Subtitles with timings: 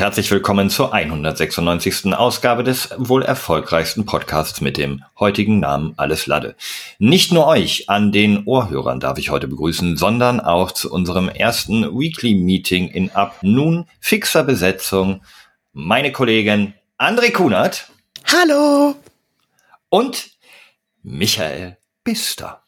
[0.00, 2.14] Herzlich willkommen zur 196.
[2.14, 6.56] Ausgabe des wohl erfolgreichsten Podcasts mit dem heutigen Namen Alles Lade.
[6.98, 11.82] Nicht nur euch an den Ohrhörern darf ich heute begrüßen, sondern auch zu unserem ersten
[11.82, 15.20] Weekly Meeting in ab nun fixer Besetzung
[15.74, 17.90] meine Kollegin André Kunert.
[18.24, 18.94] Hallo.
[19.90, 20.30] Und
[21.02, 22.62] Michael Bister.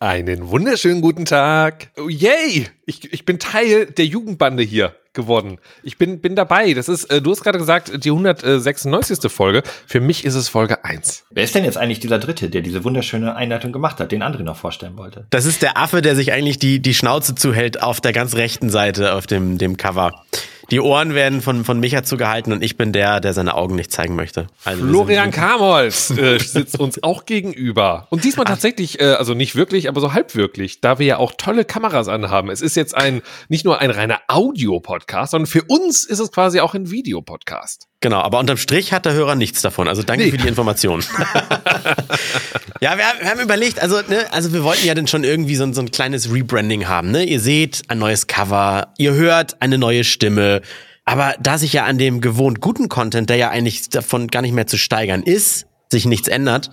[0.00, 1.88] Einen wunderschönen guten Tag.
[1.96, 2.68] Oh, yay!
[2.86, 5.58] Ich, ich bin Teil der Jugendbande hier geworden.
[5.82, 6.72] Ich bin, bin dabei.
[6.72, 9.28] Das ist, äh, du hast gerade gesagt, die 196.
[9.28, 9.64] Folge.
[9.88, 11.24] Für mich ist es Folge 1.
[11.30, 14.44] Wer ist denn jetzt eigentlich dieser Dritte, der diese wunderschöne Einleitung gemacht hat, den André
[14.44, 15.26] noch vorstellen wollte?
[15.30, 18.70] Das ist der Affe, der sich eigentlich die, die Schnauze zuhält auf der ganz rechten
[18.70, 20.24] Seite auf dem, dem Cover.
[20.70, 23.90] Die Ohren werden von, von Micha zugehalten und ich bin der, der seine Augen nicht
[23.90, 24.48] zeigen möchte.
[24.64, 28.06] Also Florian Kamholz äh, sitzt uns auch gegenüber.
[28.10, 28.50] Und diesmal Ach.
[28.50, 32.08] tatsächlich, äh, also nicht wirklich, aber so halb wirklich, da wir ja auch tolle Kameras
[32.08, 32.50] anhaben.
[32.50, 36.60] Es ist jetzt ein, nicht nur ein reiner Audio-Podcast, sondern für uns ist es quasi
[36.60, 37.87] auch ein Videopodcast.
[38.00, 39.88] Genau, aber unterm Strich hat der Hörer nichts davon.
[39.88, 40.30] Also danke nee.
[40.30, 41.02] für die Information.
[42.80, 45.72] ja, wir, wir, haben überlegt, also, ne, also wir wollten ja dann schon irgendwie so,
[45.72, 47.10] so ein kleines Rebranding haben.
[47.10, 47.24] Ne?
[47.24, 50.62] Ihr seht ein neues Cover, ihr hört eine neue Stimme.
[51.04, 54.52] Aber da sich ja an dem gewohnt guten Content, der ja eigentlich davon gar nicht
[54.52, 56.70] mehr zu steigern ist, sich nichts ändert,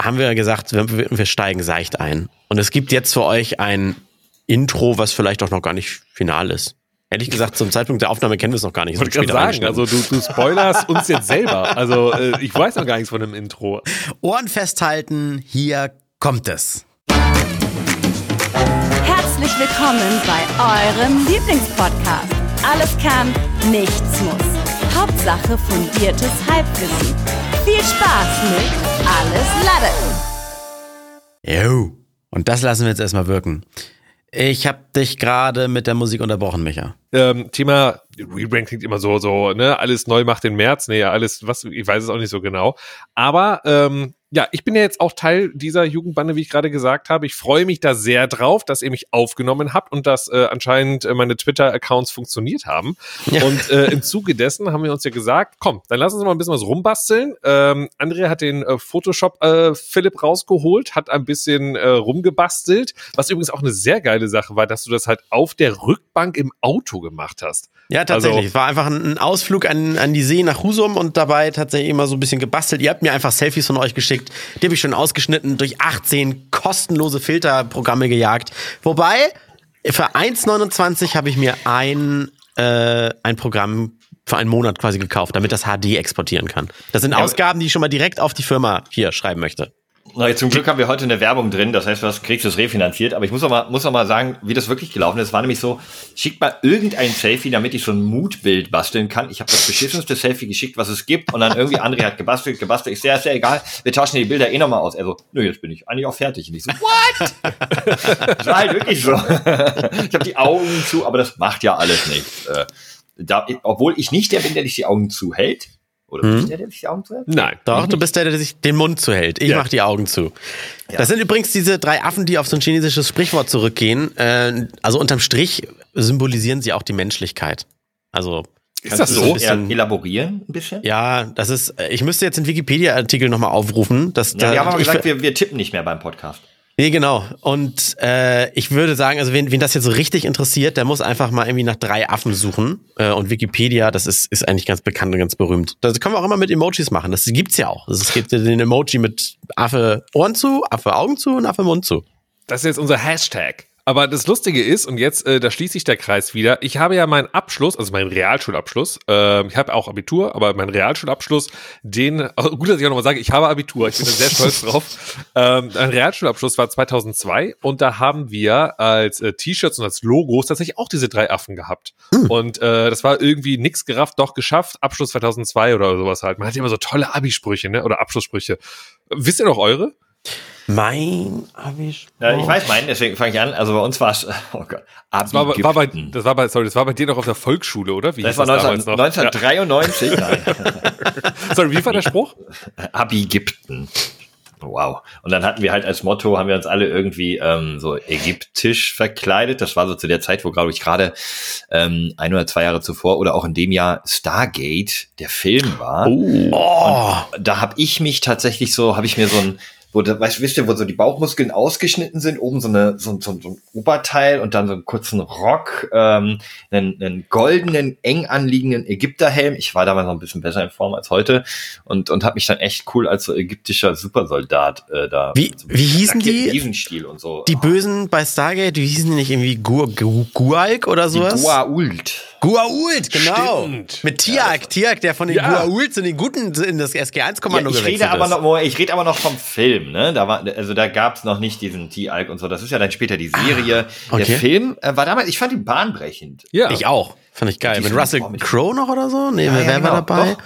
[0.00, 2.30] haben wir gesagt, wir, wir steigen seicht ein.
[2.48, 3.96] Und es gibt jetzt für euch ein
[4.46, 6.76] Intro, was vielleicht auch noch gar nicht final ist.
[7.12, 8.94] Ehrlich gesagt, zum Zeitpunkt der Aufnahme kennen wir es noch gar nicht.
[8.94, 11.76] Ich wollte sagen, also du, du spoilerst uns jetzt selber.
[11.76, 13.82] Also äh, ich weiß noch gar nichts von dem Intro.
[14.22, 16.86] Ohren festhalten, hier kommt es.
[19.04, 22.32] Herzlich willkommen bei eurem Lieblingspodcast.
[22.62, 23.28] Alles kann,
[23.70, 24.96] nichts muss.
[24.96, 27.14] Hauptsache fundiertes Halbwissen.
[27.66, 28.72] Viel Spaß mit
[29.06, 29.92] Alles Lade.
[31.62, 31.94] Jo.
[32.30, 33.66] Und das lassen wir jetzt erstmal wirken.
[34.34, 36.94] Ich habe dich gerade mit der Musik unterbrochen, Micha.
[37.12, 41.46] Ähm, Thema Rebrand klingt immer so, so, ne, alles neu macht den März, nee, alles,
[41.46, 42.76] was, ich weiß es auch nicht so genau.
[43.14, 47.10] Aber ähm, ja, ich bin ja jetzt auch Teil dieser Jugendbande, wie ich gerade gesagt
[47.10, 47.26] habe.
[47.26, 51.04] Ich freue mich da sehr drauf, dass ihr mich aufgenommen habt und dass äh, anscheinend
[51.04, 52.96] äh, meine Twitter-Accounts funktioniert haben.
[53.30, 53.44] Ja.
[53.44, 56.30] Und äh, im Zuge dessen haben wir uns ja gesagt, komm, dann lass uns mal
[56.30, 57.34] ein bisschen was rumbasteln.
[57.44, 63.28] Ähm, Andrea hat den äh, Photoshop äh, Philipp rausgeholt, hat ein bisschen äh, rumgebastelt, was
[63.28, 66.52] übrigens auch eine sehr geile Sache war, dass du das halt auf der Rückbank im
[66.62, 67.68] Auto gemacht hast.
[67.88, 68.36] Ja, tatsächlich.
[68.36, 71.90] Also, es war einfach ein Ausflug an, an die See nach Husum und dabei tatsächlich
[71.90, 72.80] immer so ein bisschen gebastelt.
[72.80, 74.30] Ihr habt mir einfach Selfies von euch geschickt.
[74.60, 78.52] Die habe ich schon ausgeschnitten, durch 18 kostenlose Filterprogramme gejagt.
[78.82, 79.16] Wobei,
[79.84, 85.52] für 1,29 habe ich mir ein, äh, ein Programm für einen Monat quasi gekauft, damit
[85.52, 86.68] das HD exportieren kann.
[86.92, 89.74] Das sind Ausgaben, die ich schon mal direkt auf die Firma hier schreiben möchte.
[90.14, 92.58] Na, zum Glück haben wir heute eine Werbung drin, das heißt, was kriegst du es
[92.58, 93.14] refinanziert.
[93.14, 95.28] Aber ich muss auch mal, muss auch mal sagen, wie das wirklich gelaufen ist.
[95.28, 95.80] Es war nämlich so,
[96.14, 99.30] schickt mal irgendein Selfie, damit ich so ein Mutbild basteln kann.
[99.30, 101.32] Ich habe das beschissenste Selfie geschickt, was es gibt.
[101.32, 102.96] Und dann irgendwie André hat gebastelt, gebastelt.
[102.96, 104.94] Ich ist ja egal, wir tauschen die Bilder eh nochmal aus.
[104.94, 106.48] Er so, nö, jetzt bin ich eigentlich auch fertig.
[106.48, 107.32] Und ich so, what?
[108.38, 109.12] das war halt wirklich so.
[109.12, 112.46] ich habe die Augen zu, aber das macht ja alles nichts.
[112.46, 112.66] Äh,
[113.16, 115.68] da, obwohl ich nicht der bin, der dich die Augen zuhält,
[116.12, 116.36] oder hm.
[116.36, 117.26] bist der, der sich die Augen zuhält?
[117.26, 117.56] Nein.
[117.64, 119.40] Doch, du bist der, der sich den Mund zuhält.
[119.40, 119.56] Ich ja.
[119.56, 120.32] mach die Augen zu.
[120.90, 120.98] Ja.
[120.98, 124.14] Das sind übrigens diese drei Affen, die auf so ein chinesisches Sprichwort zurückgehen.
[124.18, 127.66] Äh, also unterm Strich symbolisieren sie auch die Menschlichkeit.
[128.12, 128.44] Also
[128.82, 129.34] ist das so?
[129.34, 130.82] Ein elaborieren ein bisschen?
[130.82, 134.12] Ja, das ist, ich müsste jetzt den Wikipedia-Artikel nochmal aufrufen.
[134.12, 136.42] Dass ja, da, wir haben aber gesagt, wir, wir tippen nicht mehr beim Podcast.
[136.82, 137.24] Nee, genau.
[137.42, 141.00] Und äh, ich würde sagen, also wen, wen das jetzt so richtig interessiert, der muss
[141.00, 142.80] einfach mal irgendwie nach drei Affen suchen.
[142.96, 145.76] Äh, und Wikipedia, das ist, ist eigentlich ganz bekannt und ganz berühmt.
[145.80, 147.12] Das können wir auch immer mit Emojis machen.
[147.12, 147.86] Das gibt's ja auch.
[147.86, 152.02] Es gibt den Emoji mit Affe Ohren zu, Affe Augen zu und Affe Mund zu.
[152.48, 153.66] Das ist jetzt unser Hashtag.
[153.84, 156.94] Aber das Lustige ist, und jetzt, äh, da schließt sich der Kreis wieder, ich habe
[156.94, 161.50] ja meinen Abschluss, also meinen Realschulabschluss, äh, ich habe auch Abitur, aber meinen Realschulabschluss,
[161.82, 164.30] den, also gut, dass ich auch nochmal sage, ich habe Abitur, ich bin da sehr
[164.30, 164.84] stolz drauf.
[165.34, 170.46] Ähm, mein Realschulabschluss war 2002 und da haben wir als äh, T-Shirts und als Logos
[170.46, 171.94] tatsächlich auch diese drei Affen gehabt.
[172.12, 172.30] Hm.
[172.30, 176.38] Und äh, das war irgendwie nix gerafft, doch geschafft, Abschluss 2002 oder sowas halt.
[176.38, 178.58] Man hat ja immer so tolle Abisprüche, ne, oder Abschlusssprüche.
[179.10, 179.94] Wisst ihr noch eure?
[180.66, 182.12] Mein Abispruch.
[182.20, 183.52] Ja, ich weiß meinen, deswegen fange ich an.
[183.52, 186.66] Also bei uns war es, oh Gott, das war, war, bei, das war bei, sorry,
[186.66, 188.16] das war bei dir noch auf der Volksschule, oder?
[188.16, 190.12] Wie das war 19, 1993.
[190.12, 190.30] Ja.
[191.54, 192.34] sorry, wie war der Spruch?
[192.92, 193.88] Abigipten.
[194.62, 195.02] Wow.
[195.22, 198.94] Und dann hatten wir halt als Motto, haben wir uns alle irgendwie ähm, so ägyptisch
[198.94, 199.60] verkleidet.
[199.60, 201.12] Das war so zu der Zeit, wo, glaube ich, gerade
[201.70, 206.06] ähm, ein oder zwei Jahre zuvor oder auch in dem Jahr Stargate, der Film war.
[206.08, 207.36] Oh.
[207.36, 209.58] Und da habe ich mich tatsächlich so, habe ich mir so ein
[209.92, 213.20] wo, da- weißt, wisst ihr, wo so die Bauchmuskeln ausgeschnitten sind, oben so, eine, so,
[213.20, 216.38] so, so ein Oberteil und dann so einen kurzen Rock, ähm,
[216.70, 219.54] einen, einen goldenen, eng anliegenden Ägypterhelm.
[219.54, 221.44] Ich war damals noch ein bisschen besser in Form als heute
[221.84, 225.32] und, und habe mich dann echt cool als so ägyptischer Supersoldat äh, da.
[225.34, 226.50] Wie- so wie hießen die?
[226.50, 227.44] Riesenstil und so.
[227.48, 231.42] Die Bösen bei Stargate, die hießen die nicht irgendwie Gu Gu Gualk oder sowas?
[231.42, 232.22] Guault.
[232.40, 233.62] Guault, genau.
[233.68, 234.04] Stimmt.
[234.04, 235.64] Mit Tiak, Tiak, der von den Ja.
[235.64, 238.30] Guaults in den Guten in das Ja, SG1-Kommando ich gewechselt rede aber ist.
[238.30, 240.12] noch, Moment, ich rede aber noch vom Film, ne?
[240.12, 242.46] Da war, also da gab's noch nicht diesen T-Alk und so.
[242.46, 243.86] Das ist ja dann später die Serie.
[244.10, 244.24] Ah, okay.
[244.24, 246.44] Der Film äh, war damals, ich fand ihn bahnbrechend.
[246.52, 246.70] Ja.
[246.70, 247.16] Ich auch.
[247.32, 247.78] Fand ich geil.
[247.80, 249.30] Die Mit Russell Crowe noch oder so?
[249.30, 250.34] Nee, Ja, wer ja, war genau, dabei?
[250.34, 250.42] doch.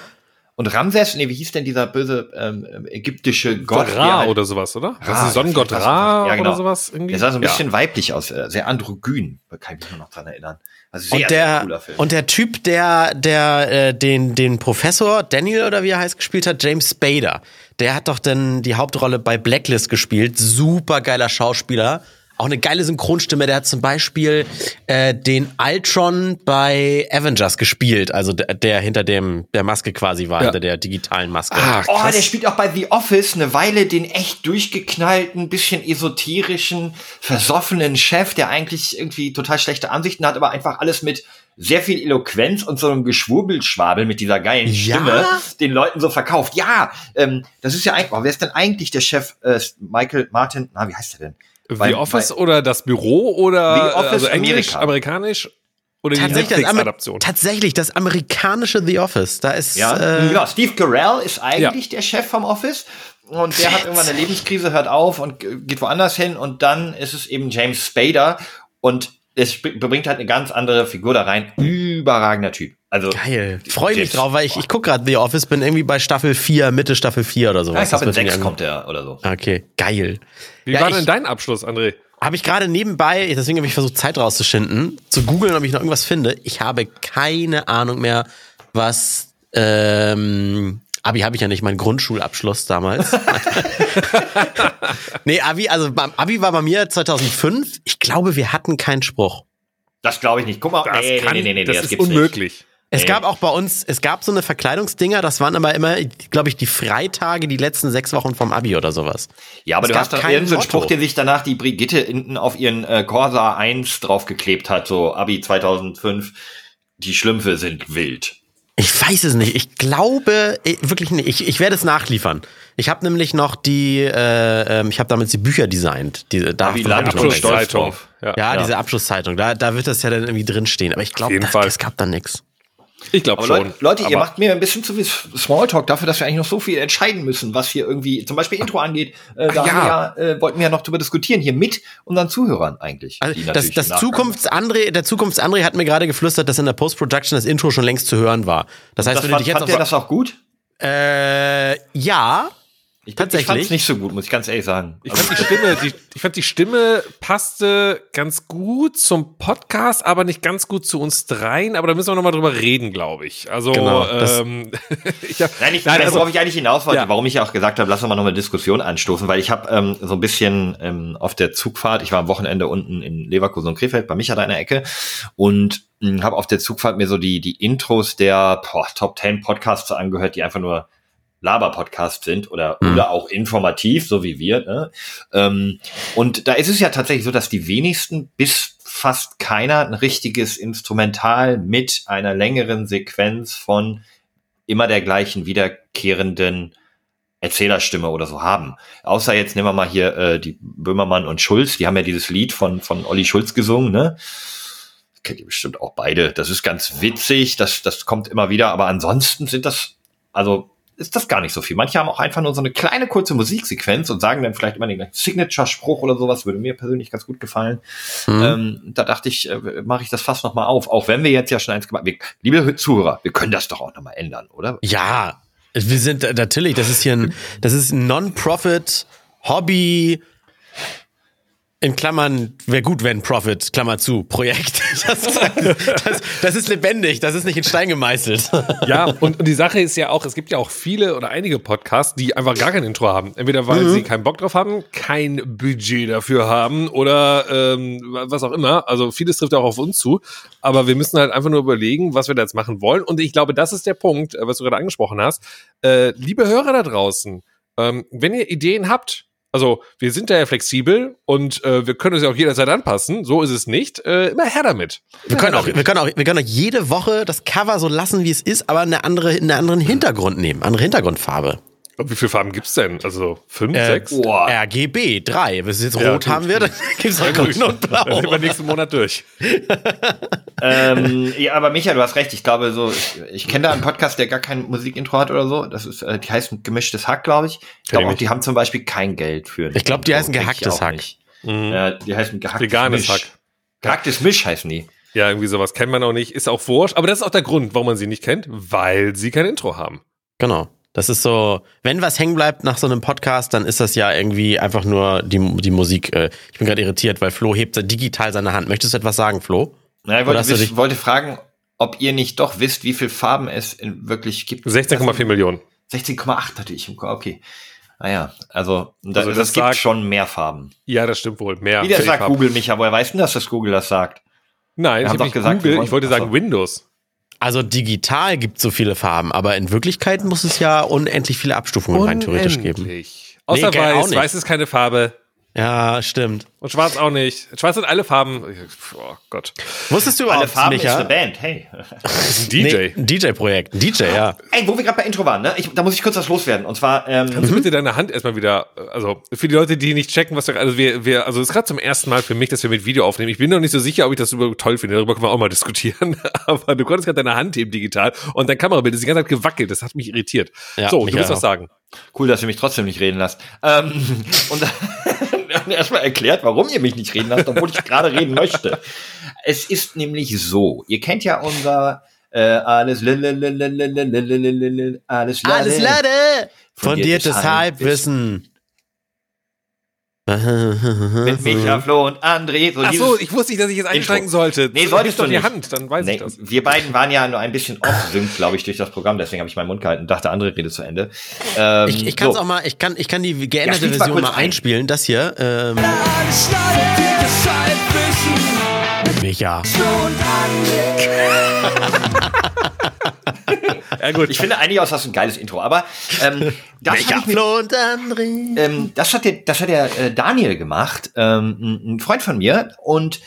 [0.59, 3.95] Und Ramses, nee, wie hieß denn dieser böse ähm, ägyptische Gott?
[3.95, 4.89] Ra halt- oder sowas, oder?
[4.89, 6.49] Ra, das ist Sonnengott ja, Ra ja, genau.
[6.49, 7.13] oder sowas irgendwie.
[7.13, 7.51] Der sah so ein Ja.
[7.51, 9.41] bisschen weiblich aus, äh, sehr androgyn.
[9.51, 10.57] Da kann ich mich nur noch dran erinnern.
[10.97, 11.99] Also sehr, Und der, cooler Film.
[11.99, 16.47] und der Typ, der, der äh, den, den Professor Daniel oder wie er heißt, gespielt
[16.47, 17.43] hat, James Spader,
[17.79, 20.39] der hat doch dann die Hauptrolle bei Blacklist gespielt.
[20.39, 22.03] Super geiler Schauspieler.
[22.39, 23.47] Auch eine geile Synchronstimme.
[23.47, 24.45] Der hat zum Beispiel
[24.87, 28.13] äh, den Ultron bei Avengers gespielt.
[28.13, 30.47] Also der, der hinter dem der Maske quasi war, Ja.
[30.49, 31.57] hinter der digitalen Maske.
[31.57, 36.95] Ah, Oh, der spielt auch bei The Office eine Weile den echt durchgeknallten, bisschen esoterischen,
[37.21, 41.25] versoffenen Chef, der eigentlich irgendwie total schlechte Ansichten hat, aber einfach alles mit
[41.59, 44.97] sehr viel Eloquenz und so einem Geschwurbelschwabel mit dieser geilen Ja?
[44.97, 45.27] Stimme
[45.61, 46.55] den Leuten so verkauft.
[46.55, 49.37] Ja, ähm, das ist ja eigentlich, oh, wer ist denn eigentlich der Chef?
[49.43, 51.37] Äh, Michael Martin, na, wie heißt der denn?
[51.69, 54.81] The Office bei- oder das Büro oder The Office also Englisch, Amerika.
[54.81, 55.51] amerikanisch
[56.03, 57.21] oder die Tatsächlich das, Amer Netflix-Adaption.
[57.21, 59.41] tatsächlich das amerikanische The Office.
[59.41, 60.47] Da ist Ja, äh, genau.
[60.47, 62.87] Steve Carell ist eigentlich der Chef vom Office.
[63.29, 66.37] Und der hat irgendwann eine Lebenskrise, hört auf und geht woanders hin.
[66.37, 68.39] Und dann ist es eben James Spader.
[68.81, 71.53] Und es bringt halt eine ganz andere Figur da rein.
[71.97, 72.75] Überragender Typ.
[72.91, 73.61] Also, Geil.
[73.69, 76.71] Freue mich drauf, weil ich, ich gucke gerade The Office, bin irgendwie bei Staffel 4,
[76.71, 77.79] Mitte Staffel 4 oder sowas.
[77.79, 79.19] ja, ich glaube, in Das wird sechs mir kommt er oder so.
[79.23, 80.19] Okay, geil.
[80.65, 81.95] Wie Ja, war denn dein Abschluss, André?
[82.21, 85.81] Habe ich gerade nebenbei, deswegen habe ich versucht, Zeit rauszuschinden, zu googeln, ob ich noch
[85.81, 86.37] irgendwas finde.
[86.45, 88.27] Ich habe keine Ahnung mehr,
[88.73, 89.35] was.
[89.53, 93.13] Ähm, Abi habe ich ja nicht, mein Grundschulabschluss damals.
[95.25, 97.81] nee, Abi, also beim Abi war bei mir 2005.
[97.85, 99.45] Ich glaube, wir hatten keinen Spruch.
[100.03, 100.61] Das glaube ich nicht.
[100.61, 102.65] Guck mal, Das, nee, kann, nee, nee, nee, das, das, ist gibt's unmöglich.
[102.89, 103.09] Es Nee.
[103.09, 105.97] gab auch bei uns, es gab so eine Verkleidungsdinger, das waren aber immer,
[106.31, 109.27] glaube ich, die Freitage, die letzten sechs Wochen vom Abi oder sowas.
[109.29, 109.63] nicht.
[109.67, 110.63] Ja, aber Es du hast doch kein irgendeinen.
[110.63, 114.87] Spruch, den sich danach die Brigitte hinten auf ihren äh, Corsa 1 draufgeklebt hat.
[114.87, 116.33] So, Abi 2005.
[116.99, 118.37] Die Schlümpfe sind wild.
[118.77, 119.57] Ich weiß es nicht.
[119.57, 121.27] Ich glaube eh, wirklich nicht.
[121.29, 122.43] Ich, ich werde es nachliefern.
[122.77, 126.31] Ich habe nämlich noch die, äh, ähm, ich habe damals die Bücher designt.
[126.33, 127.95] Die, da stolz Abschlusszeitung.
[128.23, 128.35] Ja.
[128.37, 129.37] Ja, diese Abschlusszeitung.
[129.37, 130.93] Da, da wird das ja dann irgendwie drinstehen.
[130.93, 132.43] Aber ich glaube, da- es gab da nix.
[133.13, 133.59] Ich glaube schon.
[133.59, 136.47] Leute, Leute ihr macht mir ein bisschen zu viel Smalltalk dafür, dass wir eigentlich noch
[136.47, 139.15] so viel entscheiden müssen, was hier irgendwie zum Beispiel Intro angeht.
[139.37, 139.75] Äh, da Ach ja.
[140.17, 143.19] wir ja, äh, wollten wir ja noch drüber diskutieren, hier mit unseren Zuhörern eigentlich.
[143.21, 147.37] Also die das, das Zukunfts-André, der Zukunfts-André hat mir gerade geflüstert, dass in der Post-Production
[147.37, 148.67] das Intro schon längst zu hören war.
[148.95, 150.35] Das heißt, Das wenn du fand, dich jetzt fand ihr auf, das auch gut?
[150.83, 152.49] äh, ja,
[153.09, 153.43] Ich, Tatsächlich?
[153.43, 154.99] Ich fand es nicht so gut, muss ich ganz ehrlich sagen.
[155.05, 160.25] ich fand die Stimme, die, ich fand die Stimme passte ganz gut zum Podcast, aber
[160.25, 161.77] nicht ganz gut zu uns dreien.
[161.77, 163.49] Aber da müssen wir noch mal drüber reden, glaube ich.
[163.53, 164.73] Also, Genau, das- ähm,
[165.29, 167.09] ich hab, Nein, ich, Nein, nein, also- worauf ich eigentlich hinaus wollte, Ja.
[167.09, 169.51] warum ich ja auch gesagt habe, lass uns mal noch eine Diskussion anstoßen, weil ich
[169.51, 173.31] habe ähm, so ein bisschen ähm, auf der Zugfahrt, ich war am Wochenende unten in
[173.31, 174.83] Leverkusen und Krefeld bei Micha da in der Ecke
[175.37, 179.91] und habe auf der Zugfahrt mir so die die Intros der boah, Top 10 Podcasts
[179.93, 180.89] angehört, die einfach nur
[181.47, 182.93] Laber-Podcasts sind oder, Mhm.
[182.93, 184.61] oder auch informativ, so wie wir.
[184.61, 184.91] Ne?
[185.33, 185.81] Ähm,
[186.15, 190.57] und da ist es ja tatsächlich so, dass die wenigsten bis fast keiner ein richtiges
[190.57, 194.03] Instrumental mit einer längeren Sequenz von
[194.67, 196.75] immer der gleichen wiederkehrenden
[197.41, 198.77] Erzählerstimme oder so haben.
[199.03, 202.31] Außer jetzt nehmen wir mal hier äh, die Böhmermann und Schulz, die haben ja dieses
[202.31, 204.17] Lied von, von Olli Schulz gesungen, ne?
[205.23, 206.33] Kennt ihr bestimmt auch beide.
[206.33, 209.97] Das ist ganz witzig, das, das kommt immer wieder, aber ansonsten sind das,
[210.33, 211.77] also ist das gar nicht so viel.
[211.77, 214.87] Manche haben auch einfach nur so eine kleine kurze Musiksequenz und sagen dann vielleicht immer
[214.87, 217.81] den Signature-Spruch oder sowas, würde mir persönlich ganz gut gefallen.
[218.27, 218.43] Mhm.
[218.43, 221.31] Ähm, da dachte ich, äh, mache ich das fast noch mal auf, auch wenn wir
[221.31, 222.19] jetzt ja schon eins gemacht haben.
[222.43, 224.79] Liebe Zuhörer, wir können das doch auch noch mal ändern, oder?
[224.83, 225.43] Ja,
[225.75, 229.07] wir sind äh, natürlich, das ist hier ein, das ist ein Non-Profit
[229.43, 230.23] Hobby
[231.87, 234.83] in Klammern, wäre gut, wenn Profit, Klammer zu, Projekt.
[235.07, 238.51] Das, das, das ist lebendig, das ist nicht in Stein gemeißelt.
[238.87, 241.59] Ja, und, und die Sache ist ja auch, es gibt ja auch viele oder einige
[241.59, 243.33] Podcasts, die einfach gar kein Intro haben.
[243.37, 248.53] Entweder weil sie keinen Bock drauf haben, kein Budget dafür haben oder ähm, was auch
[248.53, 248.89] immer.
[248.89, 250.21] Also vieles trifft auch auf uns zu.
[250.61, 253.03] Aber wir müssen halt einfach nur überlegen, was wir da jetzt machen wollen.
[253.03, 255.43] Und ich glaube, das ist der Punkt, äh, was du gerade angesprochen hast.
[255.83, 257.43] Äh, liebe Hörer da draußen,
[257.79, 259.26] ähm, wenn ihr Ideen habt,
[259.57, 263.25] Also wir sind da ja flexibel und äh, wir können uns ja auch jederzeit anpassen.
[263.25, 264.05] So ist es nicht.
[264.05, 265.01] Äh, immer her damit.
[265.27, 268.23] Wir können, auch, wir, können auch, wir können auch jede Woche das Cover so lassen,
[268.23, 271.59] wie es ist, aber eine andere, einen anderen Hintergrund nehmen, andere Hintergrundfarbe.
[271.99, 272.99] Wie viele Farben gibt's denn?
[273.03, 274.11] Also fünf, Äh, sechs?
[274.21, 274.47] Boah.
[274.49, 275.65] RGB 3.
[275.65, 276.33] Wenn es jetzt Ja, rot gut.
[276.33, 278.39] haben wir, dann gibt's auch grün und Dann sind wir blau.
[278.39, 279.25] nächsten Monat durch.
[280.63, 282.33] ähm, ja, aber Micha, du hast recht.
[282.33, 285.47] Ich glaube, so, ich, ich kenne da einen Podcast, der gar kein Musikintro hat oder
[285.49, 285.67] so.
[285.67, 287.61] Das ist, äh, die heißt gemischtes Hack, glaube ich.
[287.85, 288.21] Ich glaube auch, nicht.
[288.21, 289.75] die haben zum Beispiel kein Geld für.
[289.75, 290.95] Ich glaub, die heißen gehacktes Hack.
[290.95, 291.19] nicht.
[291.43, 293.11] Ja, die heißen gehacktes Veganes Misch.
[293.11, 293.39] Hack.
[293.83, 294.87] Gehacktes Misch heißen die.
[295.15, 296.33] Ja, irgendwie sowas kennt man auch nicht.
[296.33, 296.97] Ist auch wurscht.
[296.97, 299.77] Aber das ist auch der Grund, warum man sie nicht kennt, weil sie kein Intro
[299.77, 300.03] haben.
[300.39, 300.69] Genau.
[300.97, 304.11] Das ist so, wenn was hängen bleibt nach so einem Podcast, dann ist das ja
[304.15, 306.15] irgendwie einfach nur die, die Musik.
[306.17, 308.67] Äh, Ich bin gerade irritiert, weil Flo hebt digital seine Hand.
[308.71, 309.75] Möchtest du etwas sagen, Flo?
[310.05, 311.39] Na, ich wollte, dich- wollte fragen,
[311.77, 314.67] ob ihr nicht doch wisst, wie viel Farben es in wirklich gibt.
[314.67, 315.61] 16,4 Millionen.
[315.93, 317.11] 16,8 hatte ich im Kopf.
[317.11, 317.43] Okay.
[317.99, 320.71] Naja, also, da, Also das, das gibt sagt- schon mehr Farben.
[320.87, 321.57] Ja, das stimmt wohl.
[321.57, 321.83] Mehr.
[321.83, 322.33] Wie die sagt Farben.
[322.35, 324.23] Google, Micha, woher weißt du, dass das Google das sagt?
[324.77, 326.33] Nein, ich haben habe doch nicht gesagt, Google, ich wollte sagen.
[326.33, 326.89] Windows.
[327.39, 332.03] Also digital gibt so viele Farben, aber in Wirklichkeit muss es ja unendlich viele Abstufungen
[332.03, 332.83] rein theoretisch geben.
[332.83, 333.39] Unendlich.
[333.47, 334.15] Außer Nee, weiß.
[334.15, 335.13] Weiß ist keine Farbe.
[335.57, 336.47] Ja, stimmt.
[336.67, 337.47] Und schwarz auch nicht.
[337.61, 338.43] Schwarz sind alle Farben.
[338.97, 339.55] Oh Gott.
[339.89, 340.97] Wusstest du Alle überhaupt, Farben ist Micha?
[340.97, 341.69] eine Band, hey.
[342.03, 342.63] Ist ein DJ.
[342.63, 343.73] Nee, ein DJ-Projekt.
[343.73, 344.37] Ein DJ, ja.
[344.51, 345.55] Ey, wo wir gerade bei Intro waren, ne?
[345.59, 346.67] Ich, da muss ich kurz was loswerden.
[346.67, 349.95] Und zwar, ähm, Kannst du bitte deine Hand erstmal wieder, also für die Leute, die
[349.95, 352.35] nicht checken, was wir, also wir, wir, also es ist gerade zum ersten Mal für
[352.35, 353.29] mich, dass wir mit Video aufnehmen.
[353.31, 354.97] Ich bin noch nicht so sicher, ob ich das toll finde.
[354.97, 356.17] Darüber können wir auch mal diskutieren.
[356.47, 359.29] Aber du konntest gerade deine Hand heben digital und dein Kamerabild ist die ganze Zeit
[359.29, 359.71] gewackelt.
[359.71, 360.51] Das hat mich irritiert.
[360.77, 361.35] Ja, so, mich du musst auch.
[361.35, 361.69] was sagen.
[362.19, 363.41] cool, dass ihr mich trotzdem nicht reden lasst.
[363.63, 363.93] Ähm,
[364.49, 364.71] und dann
[365.69, 368.81] erstmal erklärt, warum ihr mich nicht reden lasst, obwohl ich gerade reden möchte.
[369.45, 373.03] Es ist nämlich so, ihr kennt ja unser äh, alles
[375.45, 376.51] alles Lade.
[376.75, 378.49] Fundiertes Halbwissen.
[380.29, 382.75] Mit Micha, Flo und André.
[382.75, 384.69] So Ach so, ich wusste nicht, dass ich jetzt einsteigen sollte.
[384.75, 385.45] Nee, solltest doch du die nicht.
[385.45, 386.37] Hand, dann weiß Nee, ich das.
[386.41, 389.19] wir beiden waren ja nur ein bisschen off-sync, glaube ich, durch das Programm.
[389.19, 391.11] Deswegen habe ich meinen Mund gehalten und dachte, andere Rede zu Ende.
[391.57, 392.41] Ähm, Ich, ich kann es so.
[392.41, 394.35] auch mal, ich kann, ich kann die geänderte mal Version mal ein.
[394.47, 394.89] einspielen.
[394.89, 395.33] Das hier.
[395.39, 395.77] Ähm,
[399.23, 399.63] Micha.
[404.01, 405.61] Ja gut, Ich finde eigentlich auch, das ist ein geiles Intro.
[405.61, 405.85] Aber
[406.23, 408.59] ähm, das habe ich mir Flo und André.
[408.59, 412.75] ähm, das hat der, das hat der äh, Daniel gemacht, ähm, ein Freund von mir.
[412.83, 413.21] Und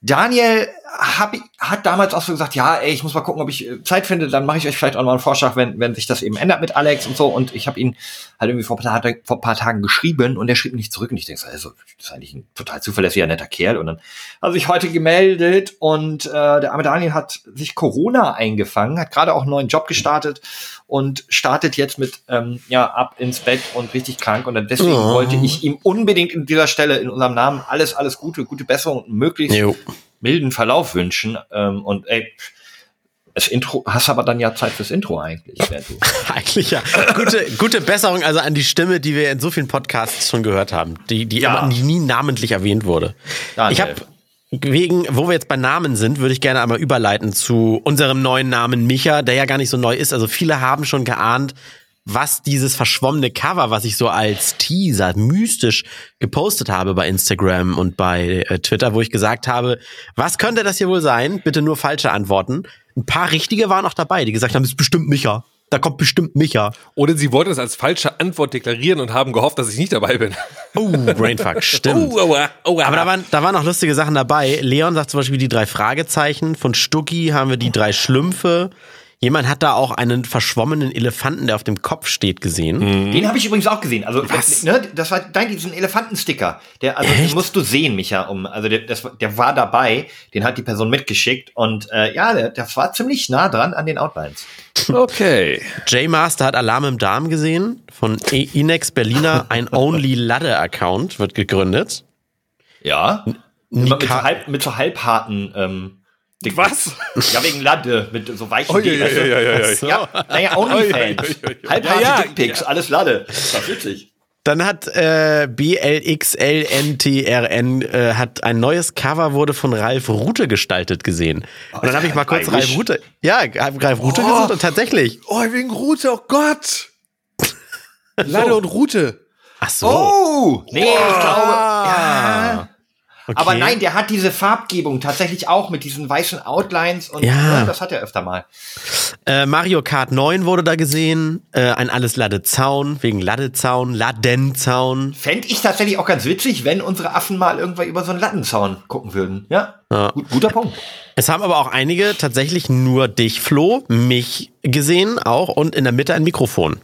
[0.00, 3.68] Daniel hab, hat damals auch so gesagt, ja, ey, ich muss mal gucken, ob ich
[3.68, 6.06] äh, Zeit finde, dann mache ich euch vielleicht auch noch einen Vorschlag, wenn, wenn sich
[6.06, 7.26] das eben ändert mit Alex und so.
[7.26, 7.94] Und ich habe ihn
[8.40, 10.92] halt irgendwie vor ein, paar, Tagen- vor ein paar Tagen geschrieben und er schrieb nicht
[10.92, 11.10] zurück.
[11.10, 13.76] Und ich denke, so, also, das ist eigentlich ein total zuverlässiger, netter Kerl.
[13.76, 14.00] Und dann
[14.40, 19.34] hat sich heute gemeldet und äh, der arme Daniel hat sich Corona eingefangen, hat gerade
[19.34, 20.40] auch einen neuen Job gestartet
[20.86, 24.92] und startet jetzt mit ähm, ja ab ins Bett und richtig krank und dann deswegen
[24.92, 25.12] Oh.
[25.12, 29.02] wollte ich ihm unbedingt in dieser Stelle in unserem Namen alles alles Gute gute Besserung
[29.02, 29.76] und möglichst Jo.
[30.20, 32.32] Milden Verlauf wünschen ähm, und ey
[33.34, 35.60] das Intro hast aber dann ja Zeit fürs Intro eigentlich
[36.34, 36.82] Eigentlich ja.
[37.14, 40.72] Gute, gute Besserung also an die Stimme, die wir in so vielen Podcasts schon gehört
[40.72, 41.60] haben, die, die Ja.
[41.60, 43.14] immer, die nie namentlich erwähnt wurde.
[43.54, 43.72] Daniel.
[43.72, 43.94] Ich habe
[44.50, 48.48] wegen, wo wir jetzt bei Namen sind, würde ich gerne einmal überleiten zu unserem neuen
[48.48, 50.12] Namen Micha, der ja gar nicht so neu ist.
[50.12, 51.54] Also viele haben schon geahnt,
[52.08, 55.84] was dieses verschwommene Cover, was ich so als Teaser mystisch
[56.18, 59.78] gepostet habe bei Instagram und bei äh, Twitter, wo ich gesagt habe,
[60.16, 61.42] was könnte das hier wohl sein?
[61.44, 62.62] Bitte nur falsche Antworten.
[62.96, 65.44] Ein paar richtige waren auch dabei, die gesagt haben, es ist bestimmt Micha.
[65.70, 66.72] Da kommt bestimmt Micha.
[66.94, 70.16] oder sie wollten es als falsche Antwort deklarieren und haben gehofft, dass ich nicht dabei
[70.16, 70.34] bin.
[70.74, 72.10] Oh, Brainfuck, stimmt.
[72.10, 72.84] Oh, aua, aua.
[72.84, 74.60] Aber da waren, da waren noch lustige Sachen dabei.
[74.62, 76.56] Leon sagt zum Beispiel die drei Fragezeichen.
[76.56, 78.70] Von Stucki haben wir die drei Schlümpfe.
[79.20, 82.78] Jemand hat da auch einen verschwommenen Elefanten, der auf dem Kopf steht, gesehen.
[83.10, 84.62] den habe ich übrigens auch gesehen also Was?
[84.62, 87.30] ne, das war dein diesen Elefantensticker der also Echt?
[87.30, 90.62] den musst du sehen Micha um also der, das, der war dabei den hat die
[90.62, 94.46] Person mitgeschickt und äh, ja der, das war ziemlich nah dran an den Outlines
[94.90, 95.60] Okay.
[95.88, 97.82] J-Master hat Alarm im Darm gesehen.
[97.92, 99.46] Von E- Inex Berliner.
[99.50, 102.04] Ein Only Ladder Account wird gegründet.
[102.82, 103.24] ja
[103.70, 105.97] Immer mit so, Nika halb, mit so halbharten ähm,
[106.44, 106.92] Dick- Was?
[107.32, 109.74] Ja, wegen Lade, mit so weichen Oh, ja, ja, ja, ja, ja.
[109.74, 109.88] So.
[109.88, 111.36] Ja, naja, Onlyfans.
[111.44, 111.70] Oh, ja.
[111.70, 113.24] Halbharte Ja, Dickpics, alles Lade.
[113.26, 114.12] Das war witzig.
[114.44, 121.44] Dann hat äh, BLXLNTRN äh, hat ein neues Cover wurde von Ralf Rute gestaltet gesehen.
[121.72, 122.74] Und dann habe ich mal kurz I Ralf.
[122.76, 124.26] Rute, ja, Ralf Rute Oh.
[124.32, 125.18] gesucht und tatsächlich.
[125.26, 126.88] Oh, wegen Route, oh Gott.
[128.16, 129.20] Lade und Route.
[129.60, 129.86] Ach so.
[129.88, 130.62] Oh!
[130.70, 132.68] Nee, ich glaube, ja.
[133.34, 137.60] Aber nein, der hat diese Farbgebung tatsächlich auch mit diesen weißen Outlines und Ja.
[137.60, 138.44] ja, das hat er öfter mal.
[139.26, 141.42] Äh, Mario Kart 9 wurde da gesehen.
[141.52, 145.14] Äh, ein alles Ladezaun, wegen Ladezaun, Ladenzaun.
[145.14, 148.76] Fände ich tatsächlich auch ganz witzig, wenn unsere Affen mal irgendwann über so einen Lattenzaun
[148.88, 149.46] gucken würden.
[149.48, 150.76] Ja, Gut, guter Punkt.
[151.16, 155.92] Es haben aber auch einige tatsächlich nur dich, Flo, mich gesehen auch und in der
[155.94, 156.78] Mitte ein Mikrofon.